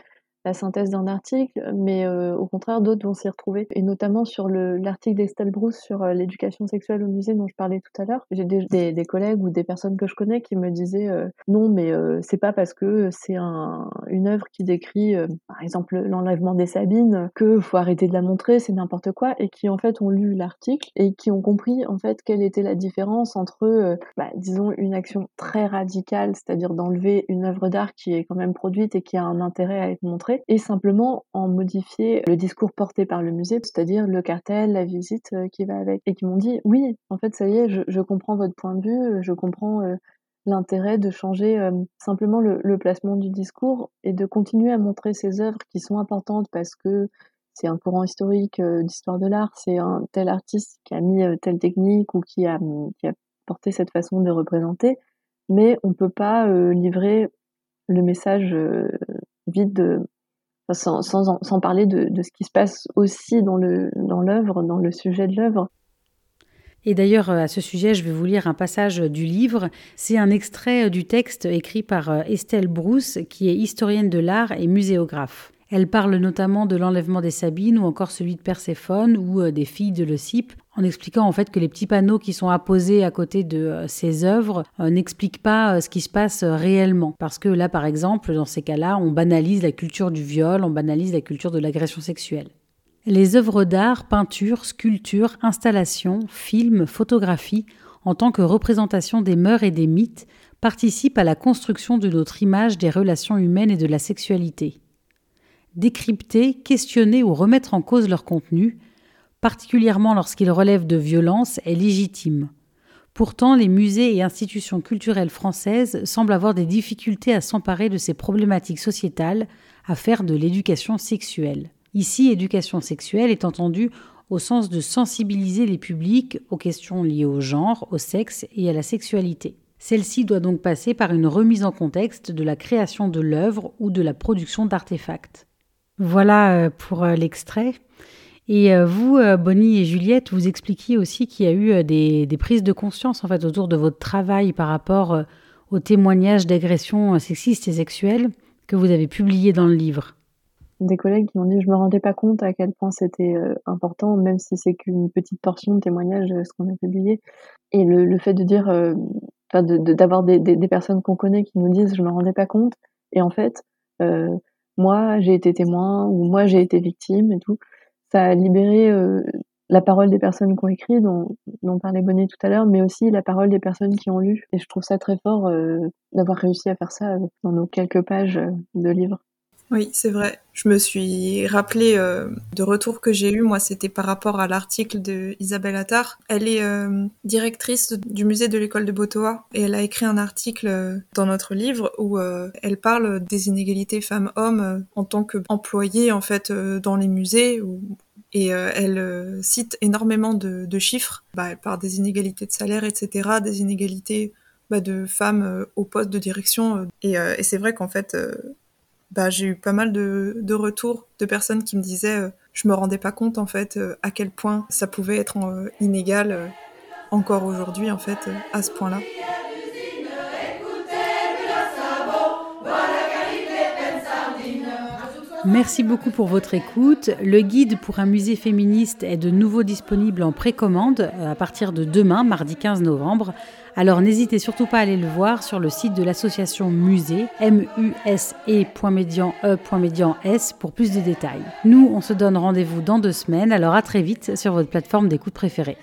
la 0.45 0.55
synthèse 0.55 0.91
d'un 0.91 1.07
article, 1.07 1.73
mais 1.75 2.07
euh, 2.07 2.37
au 2.37 2.47
contraire, 2.47 2.81
d'autres 2.81 3.07
vont 3.07 3.15
s'y 3.15 3.29
retrouver. 3.29 3.67
Et 3.71 3.83
notamment 3.83 4.25
sur 4.25 4.49
l'article 4.49 5.17
d'Estelle 5.17 5.51
Brousse 5.51 5.79
sur 5.79 6.03
euh, 6.03 6.13
l'éducation 6.13 6.67
sexuelle 6.67 7.03
au 7.03 7.09
musée 7.09 7.35
dont 7.35 7.47
je 7.49 7.55
parlais 7.55 7.81
tout 7.81 8.03
à 8.03 8.05
l'heure. 8.05 8.27
J'ai 8.31 8.45
des, 8.45 8.93
des, 8.93 9.05
collègues 9.05 9.43
ou 9.43 9.51
des 9.51 9.65
personnes 9.65 9.97
que 9.97 10.07
je 10.07 10.15
connais 10.15 10.43
qui 10.43 10.57
me 10.57 10.71
disaient 10.71 11.09
euh, 11.09 11.29
non, 11.49 11.69
mais 11.69 11.93
c'est 12.23 12.37
pas 12.37 12.53
parce 12.53 12.75
que 12.75 13.09
c'est 13.11 13.37
un, 13.37 13.89
une 14.09 14.27
œuvre 14.27 14.47
qui 14.53 14.65
décrit, 14.65 15.15
par 15.47 15.63
exemple, 15.63 15.99
l'enlèvement 15.99 16.55
des 16.55 16.67
Sabines, 16.67 17.31
que 17.35 17.61
faut 17.61 17.77
arrêter 17.77 18.09
de 18.09 18.13
la 18.13 18.23
montrer, 18.23 18.59
c'est 18.59 18.73
n'importe 18.73 19.13
quoi, 19.13 19.35
et 19.39 19.49
qui 19.49 19.69
en 19.69 19.79
fait 19.79 20.01
ont 20.03 20.11
lu 20.11 20.35
l'article 20.35 20.91
et 20.97 21.15
qui 21.15 21.31
ont 21.31 21.41
compris 21.41 21.87
en 21.87 21.99
fait 21.99 22.23
quelle 22.23 22.43
était 22.43 22.63
la 22.63 22.75
différence 22.75 23.37
entre, 23.37 23.99
bah, 24.17 24.31
disons, 24.37 24.73
une 24.77 24.95
action 24.95 25.29
très 25.37 25.67
radicale, 25.67 26.35
c'est-à-dire 26.35 26.75
d'enlever 26.75 27.25
une 27.29 27.45
œuvre 27.45 27.69
d'art 27.69 27.95
qui 27.95 28.15
est 28.15 28.25
quand 28.25 28.37
même 28.37 28.55
produite 28.55 28.95
et 28.95 29.03
qui 29.03 29.17
a 29.17 29.25
un 29.25 29.41
intérêt 29.41 29.81
à 29.81 29.91
être 29.91 30.03
montrée, 30.03 30.34
et 30.49 30.59
simplement 30.59 31.25
en 31.33 31.49
modifier 31.49 32.23
le 32.27 32.37
discours 32.37 32.73
porté 32.73 33.07
par 33.07 33.23
le 33.23 33.31
musée, 33.31 33.61
c'est-à-dire 33.63 34.07
le 34.07 34.23
cartel, 34.23 34.73
la 34.73 34.85
visite 34.85 35.35
qui 35.53 35.65
va 35.65 35.77
avec, 35.79 36.03
et 36.07 36.15
qui 36.15 36.25
m'ont 36.25 36.37
dit 36.37 36.61
oui, 36.65 36.97
en 37.11 37.19
fait 37.19 37.35
ça 37.35 37.49
y 37.49 37.57
est, 37.57 37.69
je, 37.69 38.01
comprends 38.01 38.37
votre 38.37 38.55
point 38.55 38.75
de 38.75 38.83
vue, 38.83 39.23
je 39.23 39.33
comprends 39.33 39.83
l'intérêt 40.47 40.99
de 40.99 41.11
changer 41.11 41.71
simplement 41.99 42.41
le, 42.41 42.79
placement 42.79 43.17
du 43.17 43.31
discours 43.31 43.91
et 44.03 44.13
de 44.13 44.27
continuer 44.27 44.73
à 44.73 44.79
montrer 44.79 45.15
ces 45.15 45.41
œuvres 45.41 45.59
qui 45.71 45.81
sont 45.81 45.99
importantes 45.99 46.47
parce 46.51 46.75
que 46.75 47.09
c'est 47.55 47.69
un 47.69 47.79
courant 47.79 48.05
historique 48.05 48.61
d'histoire 48.61 49.19
de 49.19 49.29
l'art, 49.29 49.53
c'est 49.57 49.79
un 49.79 50.07
tel 50.13 50.29
artiste 50.29 50.81
qui 50.85 50.95
a 50.95 51.01
mis 51.01 51.23
telle 51.41 51.59
technique 51.59 52.15
ou 52.15 52.21
qui 52.21 52.47
a, 52.47 52.59
qui 52.99 53.07
a 53.07 53.13
porté 53.47 53.73
cette 53.73 53.91
façon 53.91 54.21
de 54.21 54.31
représenter, 54.31 54.97
mais 55.49 55.79
on 55.83 55.89
ne 55.89 55.95
peut 55.95 56.11
pas 56.11 56.47
livrer 56.73 57.29
le 57.89 58.03
message 58.03 58.55
vide 59.47 59.73
de, 59.73 60.01
sans, 60.73 61.03
sans, 61.03 61.61
parler 61.61 61.87
de, 61.87 62.23
ce 62.23 62.31
qui 62.31 62.45
se 62.45 62.51
passe 62.51 62.87
aussi 62.97 63.43
dans 63.43 63.57
l'œuvre, 63.57 64.55
dans, 64.55 64.63
dans 64.63 64.79
le 64.79 64.93
sujet 64.93 65.27
de 65.27 65.37
l'œuvre. 65.37 65.69
Et 66.87 66.95
d'ailleurs, 66.95 67.31
à 67.31 67.49
ce 67.49 67.61
sujet, 67.61 67.95
je 67.95 68.05
vais 68.05 68.11
vous 68.11 68.25
lire 68.25 68.47
un 68.47 68.55
passage 68.55 68.99
du 68.99 69.25
livre. 69.25 69.71
C'est 69.97 70.19
un 70.19 70.31
extrait 70.31 70.91
du 70.91 71.07
texte 71.07 71.47
écrit 71.47 71.83
par 71.83 72.29
Estelle 72.29 72.69
Brousse, 72.69 73.19
qui 73.31 73.49
est 73.49 73.55
historienne 73.55 74.11
de 74.11 74.19
l'art 74.19 74.53
et 74.53 74.67
muséographe. 74.67 75.54
Elle 75.71 75.89
parle 75.89 76.17
notamment 76.17 76.67
de 76.67 76.77
l'enlèvement 76.77 77.23
des 77.23 77.31
Sabines 77.31 77.79
ou 77.79 77.85
encore 77.85 78.11
celui 78.11 78.37
de 78.37 78.41
Perséphone 78.41 79.17
ou 79.17 79.41
euh, 79.41 79.51
des 79.51 79.65
filles 79.65 79.93
de 79.93 80.05
Leucippe, 80.05 80.53
en 80.77 80.85
expliquant 80.85 81.27
en 81.27 81.33
fait 81.33 81.51
que 81.51 81.59
les 81.59 81.69
petits 81.69 81.87
panneaux 81.87 82.19
qui 82.19 82.35
sont 82.35 82.49
apposés 82.49 83.03
à 83.03 83.11
côté 83.11 83.45
de 83.45 83.59
euh, 83.59 83.89
ces 83.89 84.25
œuvres 84.25 84.65
euh, 84.79 84.91
n'expliquent 84.91 85.43
pas 85.43 85.81
ce 85.81 85.89
qui 85.89 86.03
se 86.03 86.11
passe 86.11 86.45
réellement. 86.45 87.15
Parce 87.19 87.39
que 87.39 87.49
là, 87.49 87.71
par 87.71 87.87
exemple, 87.87 88.35
dans 88.35 88.45
ces 88.45 88.61
cas-là, 88.61 88.99
on 88.99 89.11
banalise 89.11 89.63
la 89.63 89.73
culture 89.73 90.11
du 90.11 90.23
viol, 90.23 90.65
on 90.65 90.71
banalise 90.71 91.15
la 91.15 91.23
culture 91.23 91.51
de 91.51 91.59
l'agression 91.59 92.03
sexuelle. 92.03 92.49
Les 93.07 93.37
œuvres 93.37 93.65
d'art, 93.65 94.07
peintures, 94.07 94.67
sculptures, 94.67 95.37
installations, 95.43 96.21
films, 96.29 96.87
photographies, 96.87 97.67
en 98.05 98.15
tant 98.15 98.33
que 98.33 98.43
représentation 98.43 99.23
des 99.23 99.37
mœurs 99.37 99.63
et 99.63 99.71
des 99.71 99.87
mythes, 99.87 100.27
participent 100.61 101.19
à 101.19 101.25
la 101.25 101.35
construction 101.35 101.97
de 101.97 102.09
notre 102.09 102.43
image 102.43 102.77
des 102.77 102.91
relations 102.91 103.39
humaines 103.39 103.71
et 103.71 103.77
de 103.77 103.87
la 103.87 103.99
sexualité 103.99 104.81
décrypter, 105.77 106.55
questionner 106.55 107.23
ou 107.23 107.35
remettre 107.35 107.75
en 107.75 107.83
cause 107.83 108.09
leur 108.09 108.25
contenu, 108.25 108.79
particulièrement 109.41 110.15
lorsqu'ils 110.15 110.51
relèvent 110.51 110.87
de 110.87 110.97
violence, 110.97 111.61
est 111.65 111.75
légitime. 111.75 112.49
Pourtant, 113.13 113.55
les 113.55 113.69
musées 113.69 114.17
et 114.17 114.23
institutions 114.23 114.81
culturelles 114.81 115.31
françaises 115.31 116.03
semblent 116.05 116.33
avoir 116.33 116.53
des 116.53 116.67
difficultés 116.67 117.33
à 117.33 117.41
s'emparer 117.41 117.89
de 117.89 117.97
ces 117.97 118.15
problématiques 118.15 118.81
sociétales, 118.81 119.47
à 119.87 119.95
faire 119.95 120.25
de 120.25 120.35
l'éducation 120.35 120.99
sexuelle. 120.99 121.71
Ici, 121.95 122.31
éducation 122.31 122.81
sexuelle 122.81 123.31
est 123.31 123.45
entendue 123.45 123.91
au 124.31 124.41
sens 124.41 124.69
de 124.69 124.81
sensibiliser 124.81 125.65
les 125.67 125.79
publics 125.79 126.41
aux 126.51 126.57
questions 126.57 127.05
liées 127.05 127.25
au 127.25 127.41
genre, 127.41 127.87
au 127.93 127.99
sexe 127.99 128.47
et 128.53 128.69
à 128.69 128.73
la 128.73 128.83
sexualité. 128.83 129.57
Celle-ci 129.79 130.25
doit 130.25 130.41
donc 130.41 130.61
passer 130.61 130.95
par 130.95 131.13
une 131.13 131.27
remise 131.27 131.65
en 131.65 131.71
contexte 131.71 132.33
de 132.33 132.43
la 132.43 132.57
création 132.57 133.09
de 133.09 133.21
l'œuvre 133.21 133.75
ou 133.79 133.91
de 133.91 134.03
la 134.03 134.15
production 134.15 134.67
d'artefacts. 134.67 135.47
Voilà 135.99 136.57
euh, 136.59 136.71
pour 136.71 137.05
euh, 137.05 137.15
l'extrait. 137.15 137.75
Et 138.49 138.75
euh, 138.75 138.85
vous, 138.85 139.19
Bonnie 139.39 139.79
et 139.79 139.85
Juliette, 139.85 140.33
vous 140.33 140.49
expliquiez 140.49 140.99
aussi 140.99 141.27
qu'il 141.27 141.47
y 141.47 141.49
a 141.49 141.53
eu 141.53 141.83
des, 141.83 142.37
prises 142.39 142.63
de 142.63 142.73
conscience 142.73 143.25
en 143.25 143.29
fait 143.29 143.45
autour 143.45 143.69
de 143.69 143.77
votre 143.77 143.99
travail 143.99 144.53
par 144.53 144.69
rapport 144.69 145.25
aux 145.71 145.79
témoignages 145.79 146.47
d'agressions 146.47 147.19
sexistes 147.19 147.69
et 147.69 147.73
sexuelles 147.73 148.29
que 148.67 148.77
vous 148.77 148.91
avez 148.91 149.09
publiés 149.09 149.55
dans 149.55 149.67
le 149.67 149.75
livre. 149.75 150.15
Des 150.81 150.99
collègues 150.99 151.31
qui 151.31 151.39
m'ont 151.39 151.47
dit 151.47 151.59
je 151.63 151.71
me 151.71 151.75
rendais 151.75 152.01
pas 152.01 152.13
compte 152.13 152.43
à 152.43 152.53
quel 152.53 152.75
point 152.75 152.91
c'était 152.91 153.35
important, 153.65 154.15
même 154.19 154.39
si 154.39 154.59
c'est 154.59 154.75
qu'une 154.75 155.09
petite 155.11 155.41
portion 155.41 155.77
de 155.77 155.81
témoignages 155.81 156.29
ce 156.29 156.53
qu'on 156.59 156.71
a 156.71 156.77
publié. 156.77 157.23
Et 157.73 157.85
le, 157.85 158.19
fait 158.19 158.35
de 158.35 158.43
dire, 158.43 158.71
d'avoir 159.55 160.23
des, 160.23 160.39
des, 160.39 160.69
personnes 160.69 161.01
qu'on 161.01 161.17
connaît 161.17 161.45
qui 161.45 161.59
nous 161.59 161.73
disent 161.73 161.95
je 161.97 162.03
me 162.03 162.11
rendais 162.11 162.35
pas 162.35 162.45
compte. 162.45 162.75
Et 163.13 163.23
en 163.23 163.31
fait, 163.31 163.63
moi 164.77 165.21
j'ai 165.21 165.35
été 165.35 165.53
témoin 165.55 166.07
ou 166.07 166.25
moi 166.25 166.47
j'ai 166.47 166.61
été 166.61 166.81
victime 166.81 167.33
et 167.33 167.39
tout. 167.41 167.59
Ça 168.13 168.25
a 168.25 168.35
libéré 168.35 168.91
euh, 168.91 169.23
la 169.69 169.81
parole 169.81 170.11
des 170.11 170.19
personnes 170.19 170.57
qui 170.57 170.65
ont 170.65 170.69
écrit, 170.69 171.01
dont, 171.01 171.37
dont 171.63 171.79
parlait 171.79 172.03
Bonnet 172.03 172.27
tout 172.27 172.47
à 172.47 172.49
l'heure, 172.49 172.67
mais 172.67 172.83
aussi 172.83 173.11
la 173.11 173.23
parole 173.23 173.49
des 173.49 173.59
personnes 173.59 173.97
qui 173.97 174.11
ont 174.11 174.19
lu. 174.19 174.45
Et 174.53 174.59
je 174.59 174.67
trouve 174.69 174.83
ça 174.83 174.99
très 174.99 175.17
fort 175.23 175.47
euh, 175.49 175.79
d'avoir 176.13 176.39
réussi 176.39 176.69
à 176.69 176.77
faire 176.77 176.93
ça 176.93 177.17
dans 177.43 177.53
nos 177.53 177.67
quelques 177.67 178.03
pages 178.03 178.41
de 178.75 178.91
livre. 178.91 179.19
Oui, 179.71 179.91
c'est 179.93 180.11
vrai. 180.11 180.41
Je 180.53 180.69
me 180.69 180.79
suis 180.79 181.47
rappelé 181.47 181.95
euh, 181.97 182.29
de 182.55 182.63
retour 182.63 183.01
que 183.01 183.13
j'ai 183.13 183.33
eu. 183.33 183.41
Moi, 183.41 183.59
c'était 183.59 183.89
par 183.89 184.05
rapport 184.05 184.39
à 184.39 184.47
l'article 184.47 185.01
de 185.01 185.37
Isabelle 185.41 185.75
Attard. 185.75 186.19
Elle 186.29 186.47
est 186.47 186.63
euh, 186.63 187.07
directrice 187.25 187.95
du 188.07 188.25
musée 188.25 188.49
de 188.49 188.59
l'école 188.59 188.85
de 188.85 188.93
Botoa 188.93 189.47
et 189.55 189.63
elle 189.63 189.75
a 189.75 189.83
écrit 189.83 190.07
un 190.07 190.19
article 190.19 190.69
euh, 190.69 190.99
dans 191.15 191.27
notre 191.27 191.55
livre 191.55 191.93
où 191.99 192.19
elle 192.19 192.77
parle 192.77 193.25
des 193.25 193.49
inégalités 193.49 194.01
femmes-hommes 194.01 194.87
en 194.95 195.05
tant 195.05 195.25
qu'employée 195.25 196.13
en 196.13 196.21
fait 196.21 196.53
dans 196.53 196.97
les 196.97 197.09
musées 197.09 197.61
et 198.33 198.49
elle 198.49 199.39
cite 199.43 199.77
énormément 199.81 200.35
de, 200.35 200.79
chiffres. 200.79 201.25
Bah, 201.35 201.51
elle 201.51 201.57
parle 201.57 201.81
des 201.81 201.97
inégalités 201.97 202.47
de 202.47 202.53
salaire, 202.53 202.85
etc., 202.85 203.41
des 203.43 203.61
inégalités 203.61 204.33
bah, 204.71 204.81
de 204.81 205.07
femmes 205.07 205.67
au 205.77 205.85
poste 205.85 206.11
de 206.11 206.19
direction. 206.19 206.89
et 207.03 207.43
c'est 207.43 207.59
vrai 207.59 207.75
qu'en 207.75 207.89
fait 207.89 208.17
bah, 209.15 209.31
j'ai 209.31 209.47
eu 209.47 209.55
pas 209.55 209.73
mal 209.73 209.93
de, 209.93 210.37
de, 210.41 210.55
retours 210.55 211.07
de 211.19 211.27
personnes 211.27 211.63
qui 211.63 211.77
me 211.77 211.83
disaient 211.83 212.19
euh, 212.19 212.31
je 212.53 212.67
me 212.67 212.75
rendais 212.75 212.99
pas 212.99 213.13
compte 213.13 213.39
en 213.39 213.47
fait 213.47 213.77
euh, 213.77 213.97
à 214.03 214.11
quel 214.11 214.31
point 214.31 214.67
ça 214.71 214.87
pouvait 214.87 215.19
être 215.19 215.37
euh, 215.39 215.71
inégal 215.81 216.53
encore 217.11 217.45
aujourd'hui 217.45 217.91
en 217.91 217.99
fait 217.99 218.19
à 218.53 218.63
ce 218.63 218.71
point-là. 218.73 218.99
Merci 225.47 225.83
beaucoup 225.83 226.11
pour 226.11 226.27
votre 226.27 226.55
écoute. 226.55 227.11
Le 227.23 227.43
guide 227.43 227.79
pour 227.79 227.99
un 227.99 228.07
musée 228.07 228.35
féministe 228.35 229.03
est 229.03 229.19
de 229.19 229.29
nouveau 229.29 229.63
disponible 229.63 230.23
en 230.23 230.33
précommande 230.33 231.13
à 231.23 231.35
partir 231.35 231.73
de 231.73 231.85
demain, 231.85 232.25
mardi 232.25 232.57
15 232.57 232.81
novembre. 232.81 233.35
Alors 233.77 234.01
n'hésitez 234.01 234.39
surtout 234.39 234.65
pas 234.65 234.79
à 234.79 234.81
aller 234.81 234.97
le 234.97 235.07
voir 235.07 235.43
sur 235.43 235.61
le 235.61 235.69
site 235.69 235.93
de 235.93 236.03
l'association 236.03 236.71
Musée, 236.71 237.27
muse.median.s 237.43 238.35
e 238.55 238.65
pour 240.59 240.73
plus 240.73 240.93
de 240.93 241.01
détails. 241.01 241.45
Nous, 241.67 241.91
on 241.93 242.01
se 242.01 242.15
donne 242.15 242.39
rendez-vous 242.39 242.81
dans 242.81 242.99
deux 242.99 243.13
semaines, 243.13 243.53
alors 243.53 243.75
à 243.75 243.83
très 243.83 244.01
vite 244.01 244.37
sur 244.37 244.55
votre 244.55 244.71
plateforme 244.71 245.09
d'écoute 245.09 245.35
préférée. 245.35 245.77